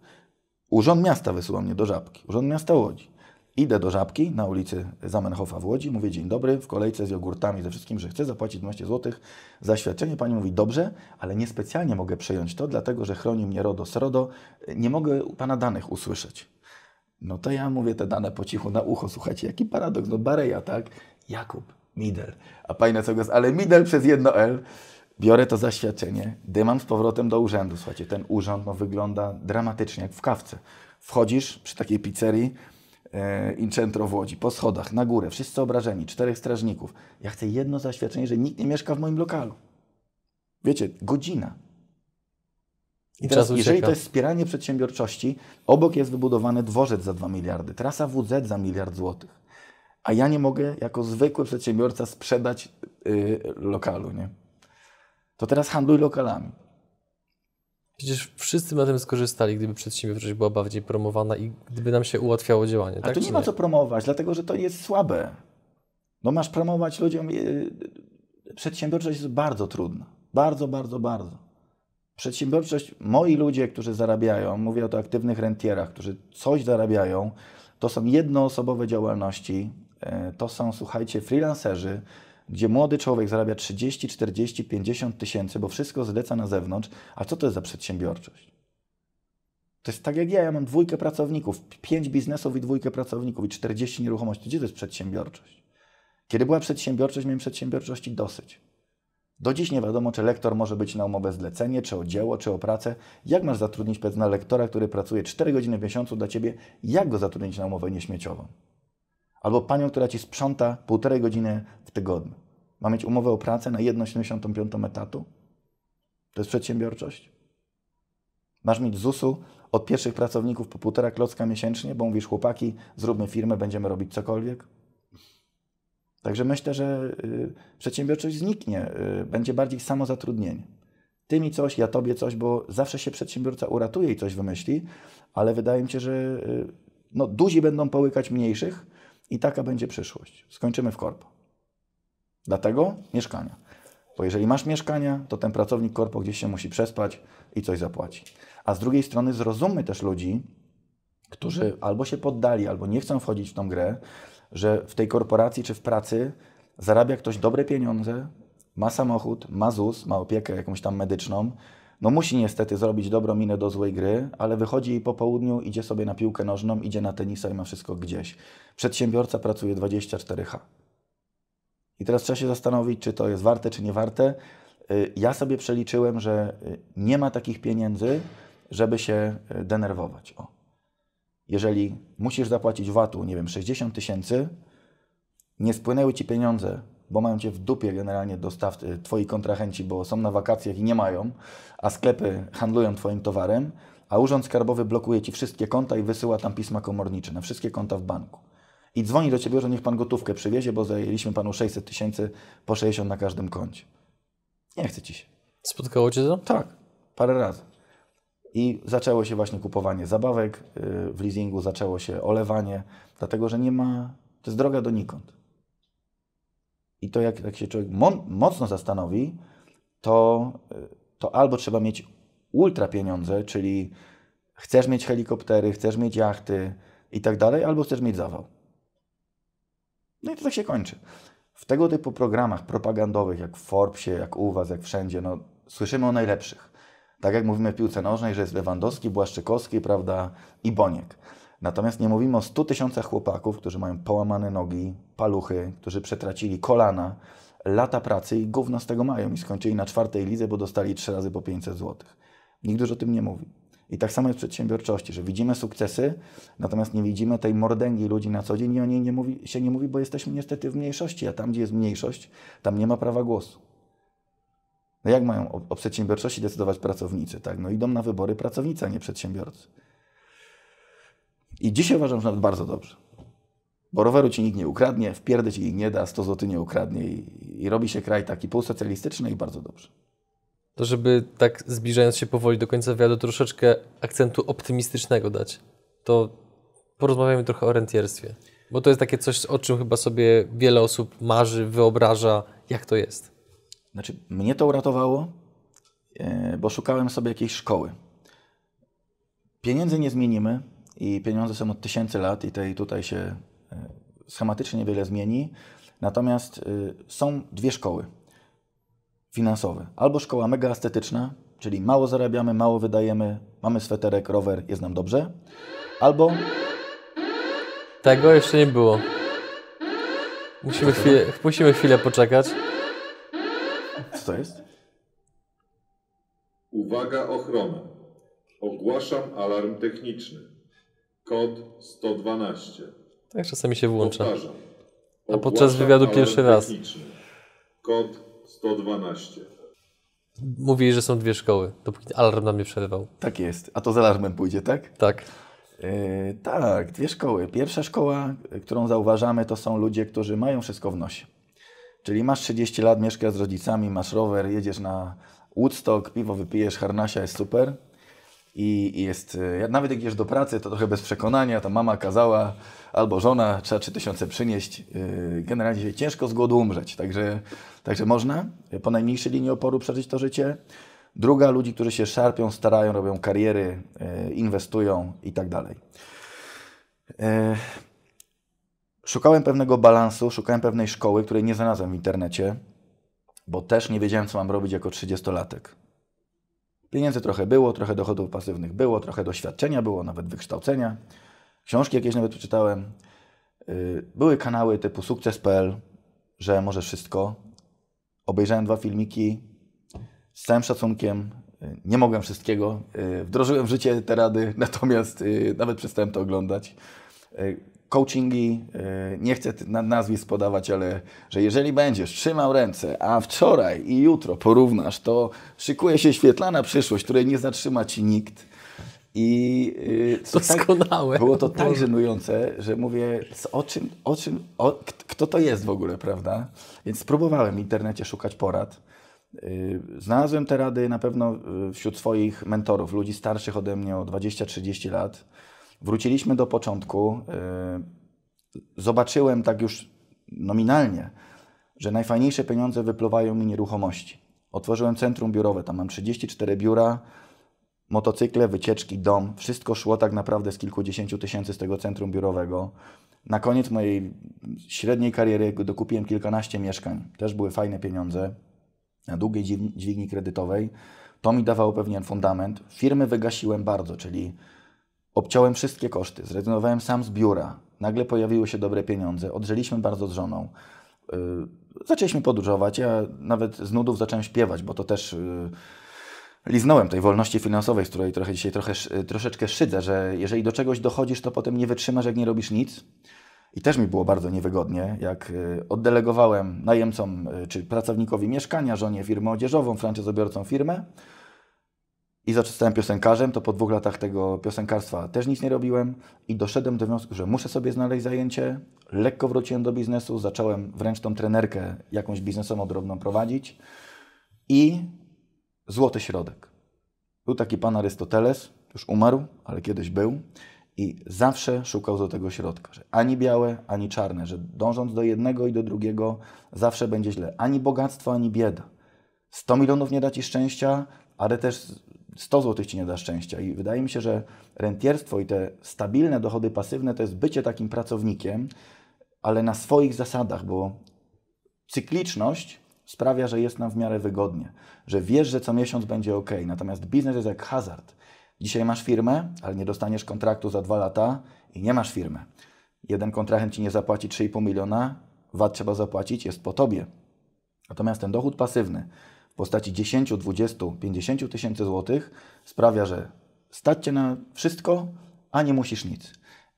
[0.71, 3.11] Urząd Miasta wysyła mnie do Żabki, Urząd Miasta Łodzi.
[3.57, 7.63] Idę do Żabki na ulicy Zamenhofa w Łodzi, mówię dzień dobry, w kolejce z jogurtami,
[7.63, 9.13] ze wszystkim, że chcę zapłacić 12 zł
[9.61, 10.17] za świadczenie.
[10.17, 14.29] Pani mówi dobrze, ale niespecjalnie mogę przejąć to, dlatego że chroni mnie RODO z RODO,
[14.77, 16.49] nie mogę Pana danych usłyszeć.
[17.21, 20.61] No to ja mówię te dane po cichu na ucho, słuchajcie, jaki paradoks, no Bareja,
[20.61, 20.91] tak?
[21.29, 21.65] Jakub,
[21.97, 22.33] Midel,
[22.69, 24.63] a Pani na co głos, ale Midel przez jedno L.
[25.21, 27.77] Biorę to zaświadczenie, dymam z powrotem do urzędu.
[27.77, 30.59] Słuchajcie, ten urząd no, wygląda dramatycznie, jak w kawce.
[31.01, 32.55] Wchodzisz przy takiej pizzerii
[33.13, 36.95] e, Incentro w Łodzi, po schodach, na górę, wszyscy obrażeni, czterech strażników.
[37.21, 39.55] Ja chcę jedno zaświadczenie, że nikt nie mieszka w moim lokalu.
[40.65, 41.55] Wiecie, godzina.
[43.21, 45.37] I teraz, jeżeli to jest wspieranie przedsiębiorczości,
[45.67, 49.45] obok jest wybudowany dworzec za 2 miliardy, trasa WZ za miliard złotych.
[50.03, 52.69] A ja nie mogę jako zwykły przedsiębiorca sprzedać
[53.05, 54.29] yy, lokalu, nie?
[55.47, 56.51] To teraz handluj lokalami.
[57.97, 62.67] Przecież wszyscy na tym skorzystali, gdyby przedsiębiorczość była bardziej promowana i gdyby nam się ułatwiało
[62.67, 62.99] działanie.
[62.99, 65.31] A tak, tu nie ma co promować, dlatego że to jest słabe.
[66.25, 67.31] No masz promować ludziom.
[67.31, 67.71] Yy,
[68.57, 70.07] przedsiębiorczość jest bardzo trudna.
[70.35, 71.39] Bardzo, bardzo, bardzo.
[72.17, 77.31] Przedsiębiorczość, moi ludzie, którzy zarabiają, mówię o to aktywnych rentierach, którzy coś zarabiają,
[77.79, 79.73] to są jednoosobowe działalności,
[80.03, 82.01] yy, to są, słuchajcie, freelancerzy,
[82.49, 86.91] gdzie młody człowiek zarabia 30, 40, 50 tysięcy, bo wszystko zleca na zewnątrz.
[87.17, 88.55] A co to jest za przedsiębiorczość?
[89.83, 93.49] To jest tak jak ja, ja mam dwójkę pracowników, pięć biznesów i dwójkę pracowników i
[93.49, 94.49] 40 nieruchomości.
[94.49, 95.63] Gdzie to jest przedsiębiorczość?
[96.29, 98.61] Kiedy była przedsiębiorczość, miałem przedsiębiorczości dosyć.
[99.41, 102.51] Do dziś nie wiadomo, czy lektor może być na umowę zlecenie, czy o dzieło, czy
[102.51, 102.95] o pracę.
[103.27, 106.55] Jak masz zatrudnić na lektora, który pracuje 4 godziny w miesiącu dla ciebie?
[106.85, 108.47] Jak go zatrudnić na umowę nieśmieciową?
[109.45, 112.33] Albo panią, która ci sprząta półtorej godziny w tygodniu.
[112.81, 115.25] Ma mieć umowę o pracę na 1,75 etatu?
[116.35, 117.33] To jest przedsiębiorczość?
[118.65, 119.43] Masz mieć ZUS-u
[119.73, 124.65] od pierwszych pracowników po półtora klocka miesięcznie, bo mówisz, chłopaki, zróbmy firmę, będziemy robić cokolwiek?
[126.23, 128.91] Także myślę, że y, przedsiębiorczość zniknie,
[129.21, 130.63] y, będzie bardziej samozatrudnienie.
[131.27, 134.83] Ty mi coś, ja tobie coś, bo zawsze się przedsiębiorca uratuje i coś wymyśli,
[135.35, 136.73] ale wydaje mi się, że y,
[137.13, 138.94] no, duzi będą połykać mniejszych,
[139.31, 140.47] i taka będzie przyszłość.
[140.51, 141.27] Skończymy w korpo.
[142.47, 143.57] Dlatego mieszkania.
[144.17, 147.21] Bo jeżeli masz mieszkania, to ten pracownik korpo gdzieś się musi przespać
[147.57, 148.25] i coś zapłaci.
[148.65, 150.43] A z drugiej strony zrozummy też ludzi,
[151.31, 153.97] którzy albo się poddali, albo nie chcą wchodzić w tą grę,
[154.53, 156.33] że w tej korporacji czy w pracy
[156.79, 158.29] zarabia ktoś dobre pieniądze,
[158.77, 161.51] ma samochód, ma ZUS, ma opiekę jakąś tam medyczną,
[162.01, 166.05] no musi niestety zrobić dobrą minę do złej gry, ale wychodzi po południu, idzie sobie
[166.05, 168.37] na piłkę nożną, idzie na tenisa i ma wszystko gdzieś.
[168.77, 170.59] Przedsiębiorca pracuje 24H.
[172.01, 174.35] I teraz trzeba się zastanowić, czy to jest warte, czy nie warte.
[174.91, 178.21] Y, ja sobie przeliczyłem, że y, nie ma takich pieniędzy,
[178.71, 180.35] żeby się y, denerwować.
[180.37, 180.47] O.
[181.49, 184.49] Jeżeli musisz zapłacić VAT-u, nie wiem, 60 tysięcy,
[185.61, 186.81] nie spłynęły ci pieniądze
[187.11, 190.95] bo mają cię w dupie generalnie dostawcy, twoi kontrahenci, bo są na wakacjach i nie
[190.95, 191.31] mają,
[191.79, 193.71] a sklepy handlują twoim towarem,
[194.09, 197.97] a Urząd Skarbowy blokuje ci wszystkie konta i wysyła tam pisma komornicze na wszystkie konta
[197.97, 198.41] w banku.
[198.95, 202.31] I dzwoni do ciebie, że niech pan gotówkę przywiezie, bo zajęliśmy panu 600 tysięcy
[202.67, 203.85] po 60 na każdym koncie.
[204.77, 205.25] Nie chce ci się.
[205.63, 206.37] Spotkało cię to?
[206.37, 206.67] Tak,
[207.17, 207.63] parę razy.
[208.55, 212.83] I zaczęło się właśnie kupowanie zabawek y, w leasingu, zaczęło się olewanie,
[213.19, 215.33] dlatego że nie ma, to jest droga donikąd.
[217.05, 219.37] I to jak, jak się człowiek mo mocno zastanowi,
[220.01, 220.89] to, y,
[221.19, 222.09] to albo trzeba mieć
[222.53, 223.91] ultra pieniądze, czyli
[224.55, 226.75] chcesz mieć helikoptery, chcesz mieć jachty
[227.13, 228.45] i tak dalej, albo chcesz mieć zawał.
[230.23, 230.99] No i to tak się kończy.
[231.55, 235.39] W tego typu programach propagandowych, jak w Forbesie, jak u Was, jak wszędzie, no,
[235.69, 236.73] słyszymy o najlepszych.
[237.21, 240.31] Tak jak mówimy w piłce nożnej, że jest Lewandowski, Błaszczykowski, prawda,
[240.65, 241.17] i Boniek.
[241.65, 247.17] Natomiast nie mówimy o 100 tysiącach chłopaków, którzy mają połamane nogi, paluchy, którzy przetracili kolana,
[247.65, 251.13] lata pracy i gówno z tego mają i skończyli na czwartej lidze, bo dostali trzy
[251.13, 251.97] razy po 500 zł.
[252.65, 253.49] Nikt już o tym nie mówi.
[253.91, 256.15] I tak samo jest w przedsiębiorczości, że widzimy sukcesy,
[256.59, 259.61] natomiast nie widzimy tej mordęgi ludzi na co dzień i o niej nie mówi, się
[259.61, 262.31] nie mówi, bo jesteśmy niestety w mniejszości, a tam, gdzie jest mniejszość,
[262.63, 263.59] tam nie ma prawa głosu.
[265.05, 267.41] No jak mają o, o przedsiębiorczości decydować pracownicy?
[267.41, 267.59] Tak?
[267.59, 269.69] No idą na wybory pracownicy, a nie przedsiębiorcy.
[271.61, 272.97] I dzisiaj uważam, że nawet bardzo dobrze.
[273.93, 277.05] Bo roweru ci nikt nie ukradnie, wpierdy ci nikt nie da, 100 zł nie ukradnie
[277.05, 279.89] i, i robi się kraj taki półsocjalistyczny i bardzo dobrze.
[280.75, 285.61] To żeby tak zbliżając się powoli do końca wywiadu troszeczkę akcentu optymistycznego dać,
[286.05, 286.29] to
[286.99, 288.35] porozmawiamy trochę o rentierstwie.
[288.71, 292.97] Bo to jest takie coś, o czym chyba sobie wiele osób marzy, wyobraża, jak to
[292.97, 293.33] jest.
[293.93, 295.29] Znaczy, mnie to uratowało,
[296.15, 297.93] e, bo szukałem sobie jakiejś szkoły.
[299.61, 300.63] Pieniędzy nie zmienimy
[300.97, 303.37] i pieniądze są od tysięcy lat i tej, tutaj się e,
[304.29, 305.53] schematycznie niewiele zmieni.
[306.01, 306.63] Natomiast e,
[307.09, 308.07] są dwie szkoły
[309.33, 309.87] finansowe.
[309.97, 315.31] Albo szkoła mega estetyczna, czyli mało zarabiamy, mało wydajemy, mamy sweterek, rower, jest nam dobrze.
[316.01, 316.31] Albo
[318.05, 318.99] Tego jeszcze nie było.
[320.63, 322.47] Musimy chwilę, musimy chwilę poczekać.
[324.15, 324.63] co to jest?
[326.71, 327.81] Uwaga ochrona.
[328.61, 330.54] Ogłaszam alarm techniczny.
[331.25, 331.51] Kod
[331.81, 332.83] 112.
[333.33, 334.25] Tak czasami się włącza.
[334.25, 334.53] Powtarzam.
[335.29, 336.67] A podczas wywiadu pierwszy raz.
[336.67, 337.03] techniczny.
[337.83, 338.07] Kod
[338.45, 339.41] 112.
[340.59, 343.07] Mówili, że są dwie szkoły, dopóki alarm nam nie przerwał.
[343.21, 343.71] Tak jest.
[343.75, 344.97] A to z alarmem pójdzie, tak?
[344.97, 345.25] Tak.
[345.81, 347.49] Yy, tak, dwie szkoły.
[347.49, 351.27] Pierwsza szkoła, y, którą zauważamy, to są ludzie, którzy mają wszystko w nosie.
[352.03, 355.17] Czyli masz 30 lat, mieszkasz z rodzicami, masz rower, jedziesz na
[355.57, 357.77] Woodstock, piwo wypijesz, harnasia, jest super.
[358.55, 362.55] I, jest, jak nawet jak idziesz do pracy, to trochę bez przekonania, to mama kazała,
[362.93, 364.79] albo żona, trzeba 3000 przynieść.
[364.79, 367.41] Yy, Generalnie ciężko z głodu umrzeć, także,
[367.83, 370.57] także można y, po najmniejszej linii oporu przeżyć to życie.
[371.17, 373.83] Druga, ludzi, którzy się szarpią, starają, robią kariery,
[374.35, 375.75] inwestują i tak dalej.
[379.05, 382.57] Szukałem pewnego balansu, szukałem pewnej szkoły, której nie znalazłem w internecie,
[383.47, 385.61] bo też nie wiedziałem, co mam robić jako 30-latek.
[386.95, 390.97] Pieniędzy trochę było, trochę dochodów pasywnych było, trochę doświadczenia było, nawet wykształcenia.
[391.65, 392.85] Książki jakieś nawet przeczytałem.
[393.69, 395.77] Yy, Były kanały typu sukces.pl,
[396.39, 397.35] że może wszystko.
[398.27, 399.41] Obejrzałem dwa filmiki
[400.35, 401.31] z całym szacunkiem.
[401.61, 402.83] Yy, Nie mogłem wszystkiego.
[402.95, 405.25] Yy, Wdrożyłem w życie te rady, natomiast
[405.57, 406.77] nawet przestałem to oglądać.
[407.95, 414.03] Coachingi, yy, nie chcę nazwisk podawać, ale że jeżeli będziesz trzymał ręce, a wczoraj i
[414.03, 418.47] jutro porównasz, to szykuje się świetlana przyszłość, której nie zatrzyma ci nikt.
[419.15, 421.19] I yy, to Doskonałe.
[421.19, 423.21] było to tak żenujące, że mówię,
[423.53, 426.47] o czym, o czym, o, kto to jest w ogóle, prawda?
[426.87, 428.83] Więc spróbowałem w internecie szukać porad.
[429.43, 431.35] Yy, Znalazłem te rady na pewno
[431.75, 435.25] wśród swoich mentorów, ludzi starszych ode mnie o 20-30 lat.
[435.85, 437.21] Wróciliśmy do początku.
[438.55, 439.91] Yy, Zobaczyłem tak już
[440.33, 441.11] nominalnie,
[441.77, 444.19] że najfajniejsze pieniądze wypływają mi nieruchomości.
[444.53, 446.99] Otworzyłem centrum biurowe, tam mam 34 biura,
[447.91, 449.33] motocykle, wycieczki, dom.
[449.37, 452.71] Wszystko szło tak naprawdę z kilkudziesięciu tysięcy z tego centrum biurowego.
[453.27, 454.15] Na koniec mojej
[454.69, 457.05] średniej kariery dokupiłem kilkanaście mieszkań.
[457.17, 458.35] Też były fajne pieniądze
[459.07, 460.71] na długiej dźwig- dźwigni kredytowej.
[461.21, 462.63] To mi dawało pewien fundament.
[462.69, 464.37] Firmy wygasiłem bardzo, czyli
[465.15, 466.27] obciąłem wszystkie koszty.
[466.27, 467.57] Zrezygnowałem sam z biura.
[467.81, 469.33] Nagle pojawiły się dobre pieniądze.
[469.33, 470.49] Odżyliśmy bardzo z żoną.
[471.13, 471.19] Yy,
[471.87, 472.79] zaczęliśmy podróżować.
[472.79, 475.51] Ja nawet z nudów zacząłem śpiewać, bo to też yy,
[476.53, 480.53] liznąłem tej wolności finansowej, z której trochę dzisiaj trochę, sz- troszeczkę szydzę, że jeżeli do
[480.53, 482.85] czegoś dochodzisz, to potem nie wytrzymasz, jak nie robisz nic.
[483.57, 489.05] I też mi było bardzo niewygodnie, jak y, oddelegowałem najemcom y, czy pracownikowi mieszkania, żonie
[489.05, 490.85] firmę odzieżową, franczyzobiorcom firmę.
[492.27, 495.95] I zostałem piosenkarzem, to po dwóch latach tego piosenkarstwa też nic nie robiłem
[496.29, 498.61] i doszedłem do wniosku, że muszę sobie znaleźć zajęcie.
[498.93, 503.59] Lekko wróciłem do biznesu, zacząłem wręcz tą trenerkę jakąś biznesową drobną prowadzić
[504.49, 504.79] i
[505.69, 506.49] złoty środek.
[507.27, 510.21] Był taki pan Arystoteles, już umarł, ale kiedyś był
[510.77, 515.53] i zawsze szukał złotego środka, że ani białe, ani czarne, że dążąc do jednego i
[515.53, 516.19] do drugiego
[516.53, 517.35] zawsze będzie źle.
[517.39, 518.63] Ani bogactwo, ani bieda.
[519.31, 520.87] 100 milionów nie da Ci szczęścia,
[521.19, 521.73] ale też
[522.17, 523.41] 100 zł Ci nie da szczęścia.
[523.41, 524.23] I wydaje mi się, że
[524.57, 528.49] rentierstwo i te stabilne dochody pasywne to jest bycie takim pracownikiem,
[529.23, 530.77] ale na swoich zasadach, bo
[531.69, 534.53] cykliczność sprawia, że jest nam w miarę wygodnie,
[534.87, 536.31] że wiesz, że co miesiąc będzie ok.
[536.47, 537.95] Natomiast biznes jest jak hazard.
[538.41, 541.23] Dzisiaj masz firmę, ale nie dostaniesz kontraktu za dwa lata
[541.55, 542.25] i nie masz firmy.
[542.89, 544.95] Jeden kontrahent ci nie zapłaci 3,5 miliona,
[545.33, 546.87] VAT trzeba zapłacić, jest po tobie.
[547.69, 548.89] Natomiast ten dochód pasywny
[549.35, 552.11] w postaci 10, 20, 50 tysięcy złotych
[552.45, 553.09] sprawia, że
[553.51, 554.87] stać cię na wszystko,
[555.33, 556.13] a nie musisz nic.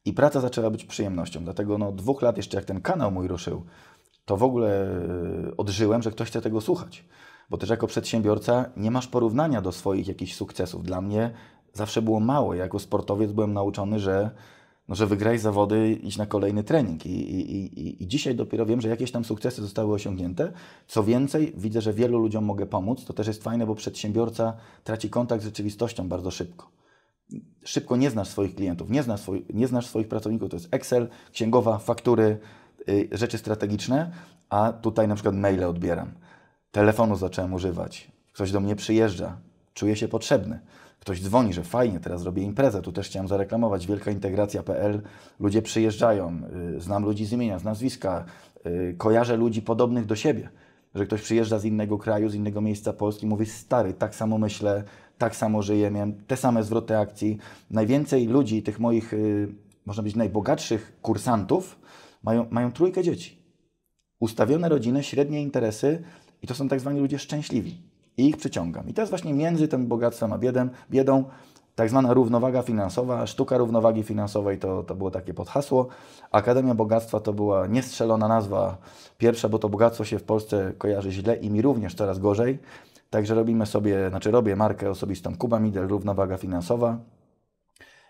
[0.04, 1.44] I praca zaczęła być przyjemnością.
[1.44, 3.64] Dlatego no, dwóch lat jeszcze jak ten kanał mój ruszył,
[4.24, 7.04] to w ogóle e, odżyłem, że ktoś chce tego słuchać.
[7.50, 10.84] Bo też jako przedsiębiorca nie masz porównania do swoich jakichś sukcesów.
[10.84, 11.30] Dla mnie
[11.72, 12.54] zawsze było mało.
[12.54, 14.30] Ja jako sportowiec byłem nauczony, że,
[14.88, 17.06] no, że wygraj zawody, iść na kolejny trening.
[17.06, 20.52] I, i, i, I dzisiaj dopiero wiem, że jakieś tam sukcesy zostały osiągnięte.
[20.86, 23.04] Co więcej, widzę, że wielu ludziom mogę pomóc.
[23.04, 26.70] To też jest fajne, bo przedsiębiorca traci kontakt z rzeczywistością bardzo szybko.
[27.64, 30.50] Szybko nie znasz swoich klientów, nie znasz, swoi, nie znasz swoich pracowników.
[30.50, 32.38] To jest Excel, księgowa, faktury,
[32.88, 34.10] y, rzeczy strategiczne,
[34.48, 36.12] a tutaj na przykład maile odbieram.
[36.70, 38.10] Telefonu zacząłem używać.
[38.32, 39.36] Ktoś do mnie przyjeżdża,
[39.74, 40.60] czuję się potrzebny
[41.06, 45.02] ktoś dzwoni, że fajnie, teraz robię imprezę, tu też chciałem zareklamować, wielka integracja.pl,
[45.40, 46.40] ludzie przyjeżdżają,
[46.76, 48.24] y, znam ludzi z imienia, z nazwiska,
[48.66, 50.48] y, kojarzę ludzi podobnych do siebie,
[50.94, 54.84] że ktoś przyjeżdża z innego kraju, z innego miejsca Polski, mówi stary, tak samo myślę,
[55.18, 57.38] tak samo żyję, miałem te same zwroty akcji.
[57.70, 59.48] Najwięcej ludzi, tych moich, y,
[59.86, 61.78] można być najbogatszych kursantów,
[62.22, 63.38] mają, mają trójkę dzieci.
[64.20, 66.02] Ustawione rodziny, średnie interesy
[66.42, 68.88] i to są tak zwani ludzie szczęśliwi i ich przyciągam.
[68.88, 71.24] I to jest właśnie między tym bogactwem a biedem, biedą
[71.76, 75.86] tak zwana równowaga finansowa, sztuka równowagi finansowej to, to było takie podhasło.
[76.30, 78.76] Akademia Bogactwa to była niestrzelona nazwa
[79.18, 82.58] pierwsza, bo to bogactwo się w Polsce kojarzy źle i mi również coraz gorzej.
[83.10, 86.98] Także robimy sobie, znaczy robię markę osobistą Kuba Midel, równowaga finansowa.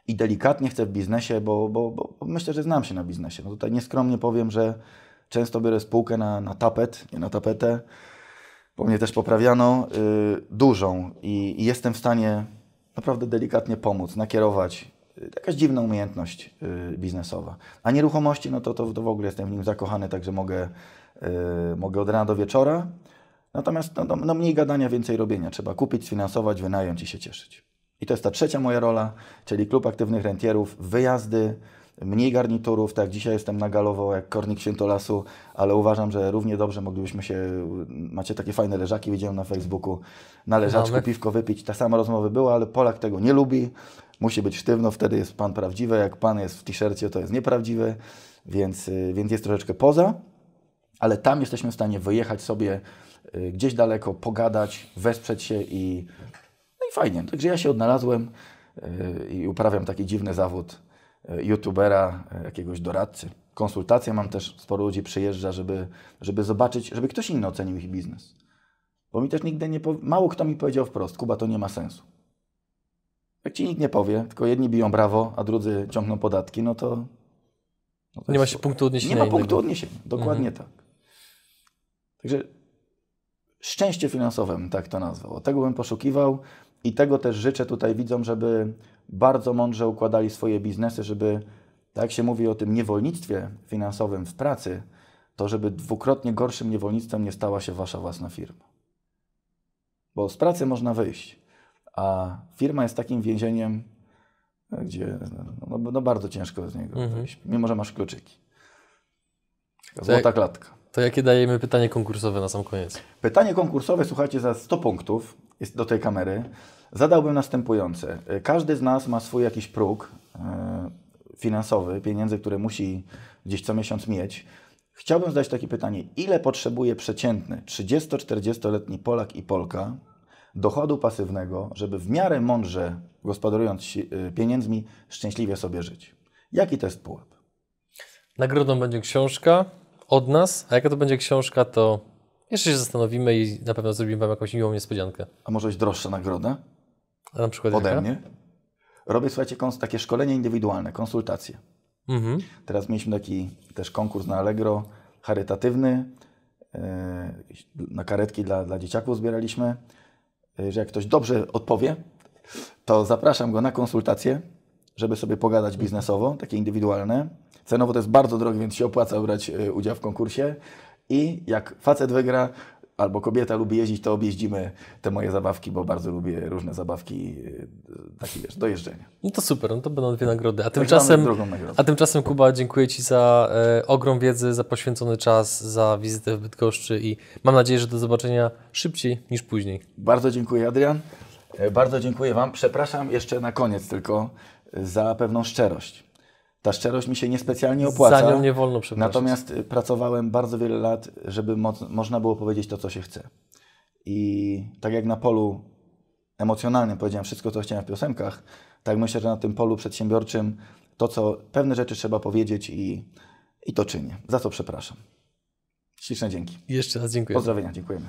[0.09, 3.43] I delikatnie chcę w biznesie, bo, bo, bo myślę, że znam się na biznesie.
[3.45, 4.75] No tutaj nieskromnie powiem, że
[5.29, 7.81] często biorę spółkę na, na tapet, nie na tapetę
[8.77, 12.45] bo mnie też poprawiano, y, dużą i, i, jestem w stanie
[12.97, 14.91] naprawdę delikatnie pomóc, nakierować.
[15.19, 16.55] Y, jakaś dziwna umiejętność
[16.95, 17.57] y, biznesowa.
[17.83, 20.69] A nieruchomości, no to, to, to w ogóle jestem w nim zakochany, także mogę,
[21.73, 22.87] y, mogę od rana do wieczora.
[23.55, 25.51] Natomiast no, no, no mniej gadania, więcej robienia.
[25.51, 27.65] Trzeba kupić, sfinansować, wynająć i się cieszyć.
[28.01, 29.13] I to jest ta trzecia moja rola,
[29.45, 31.55] czyli Klub Aktywnych Rentierów, wyjazdy,
[32.03, 35.25] mniej garniturów, tak jak dzisiaj jestem na galowo jak kornik świętolasu,
[35.55, 37.37] ale uważam, że równie dobrze moglibyśmy się,
[37.89, 40.01] macie takie fajne leżaki, widziałem na Facebooku,
[40.47, 41.03] na leżaczku Mamy.
[41.03, 43.71] piwko wypić, ta sama rozmowa była, ale Polak tego nie lubi,
[44.21, 47.95] musi być sztywno, wtedy jest Pan prawdziwy, jak Pan jest w t-shircie, to jest nieprawdziwy,
[48.47, 50.15] więc, więc jest troszeczkę poza,
[50.99, 52.81] ale tam jesteśmy w stanie wyjechać sobie
[53.35, 56.07] y, gdzieś daleko, pogadać, wesprzeć się i,
[56.81, 57.25] no i fajnie.
[57.25, 58.31] Także ja się odnalazłem
[58.79, 60.86] y, i uprawiam taki dziwny zawód
[61.43, 63.31] youtubera, e, jakiegoś doradcy.
[63.55, 65.89] Konsultacje mam też, sporo ludzi przyjeżdża, żeby,
[66.21, 68.37] żeby zobaczyć, żeby ktoś inny ocenił ich biznes.
[69.13, 72.03] Bo mi też nigdy nie, mało kto mi powiedział wprost, Kuba, to nie ma sensu.
[73.45, 77.07] Jak ci nikt nie powie, tylko jedni biją brawo, a drudzy ciągną podatki, no to...
[78.17, 79.39] No to nie ma się punktu odniesienia Nie ma innego.
[79.39, 80.55] punktu odniesienia, dokładnie mhm.
[80.55, 80.85] tak.
[82.23, 82.43] Także
[83.61, 85.41] szczęście finansowe, tak to nazwał.
[85.41, 86.39] Tego bym poszukiwał
[86.85, 88.73] i tego też życzę tutaj widzom, żeby
[89.09, 91.41] bardzo mądrze układali swoje biznesy, żeby,
[91.93, 94.83] tak jak się mówi o tym niewolnictwie finansowym w pracy,
[95.37, 98.65] to żeby dwukrotnie gorszym niewolnictwem nie stała się wasza własna firma.
[100.15, 101.39] Bo z pracy można wyjść,
[101.97, 103.85] a firma jest takim więzieniem,
[104.71, 105.19] gdzie
[105.69, 107.21] no, no bardzo ciężko z niego mhm.
[107.21, 108.39] wyjść, mimo że masz kluczyki.
[110.03, 110.69] Złota klatka.
[110.93, 113.03] To jakie dajemy pytanie konkursowe na sam koniec?
[113.21, 116.45] Pytanie konkursowe, słuchajcie, za 100 punktów jest do tej kamery.
[116.93, 118.19] Zadałbym następujące.
[118.43, 120.91] Każdy z nas ma swój jakiś próg e,
[121.39, 123.05] finansowy, pieniędzy, które musi
[123.47, 124.47] gdzieś co miesiąc mieć.
[124.93, 129.97] Chciałbym zadać takie pytanie, ile potrzebuje przeciętny 30-40-letni Polak i Polka
[130.55, 136.17] dochodu pasywnego, żeby w miarę mądrze gospodarując e, pieniędzmi szczęśliwie sobie żyć?
[136.53, 137.29] Jaki to jest pułap?
[138.39, 139.65] Nagrodą będzie książka
[140.09, 142.01] od nas, a jaka to będzie książka, to
[142.51, 145.27] jeszcze się zastanowimy i na pewno zrobimy Wam jakąś miłą niespodziankę.
[145.45, 146.57] A może być droższa nagroda?
[147.33, 148.01] A na przykład ode jaka?
[148.01, 148.23] mnie.
[149.07, 151.59] Robię, słuchajcie, takie szkolenie indywidualne, konsultacje.
[152.09, 152.39] Mhm.
[152.67, 154.83] Teraz mieliśmy taki też konkurs na Allegro
[155.23, 156.11] charytatywny.
[156.75, 157.35] e,
[157.77, 159.77] Na karetki dla, dla dzieciaków zbieraliśmy.
[160.59, 161.97] e, Że jak ktoś dobrze odpowie,
[162.85, 164.41] to zapraszam go na konsultacje,
[164.97, 167.29] żeby sobie pogadać biznesowo, takie indywidualne.
[167.65, 170.55] Cenowo to jest bardzo drogie, więc się opłaca brać e, udział w konkursie.
[171.09, 172.49] I jak facet wygra,
[172.97, 174.71] albo kobieta lubi jeździć, to objeździmy
[175.03, 179.05] te moje zabawki, bo bardzo lubię różne zabawki e, takie wiesz, do jeżdżenia.
[179.23, 180.63] No to super, no to będą dwie nagrody.
[180.65, 181.73] A Także tymczasem, nagrodę.
[181.77, 186.41] a tymczasem Kuba, dziękuję Ci za e, ogrom wiedzy, za poświęcony czas, za wizytę w
[186.41, 189.81] Bydgoszczy i mam nadzieję, że do zobaczenia szybciej niż później.
[189.99, 191.01] Bardzo dziękuję, Adrian.
[191.59, 192.53] E, Bardzo dziękuję Wam.
[192.53, 194.31] Przepraszam jeszcze na koniec tylko
[194.73, 196.06] za pewną szczerość.
[196.67, 198.21] Ta szczerość mi się niespecjalnie opłaca.
[198.21, 199.15] Za nią nie wolno przepraszać.
[199.15, 203.29] Natomiast y, pracowałem bardzo wiele lat, żeby moc, można było powiedzieć to, co się chce.
[204.07, 205.61] I tak jak na polu
[206.39, 208.43] emocjonalnym powiedziałem wszystko, co chciałem w piosenkach,
[208.83, 210.57] tak myślę, że na tym polu przedsiębiorczym
[210.97, 213.09] to, co pewne rzeczy trzeba powiedzieć i,
[213.67, 214.17] i to czynię.
[214.29, 214.97] Za co przepraszam.
[216.01, 216.59] Śliczne dzięki.
[216.69, 217.35] Jeszcze raz dziękuję.
[217.35, 218.07] Pozdrowienia, dziękujemy.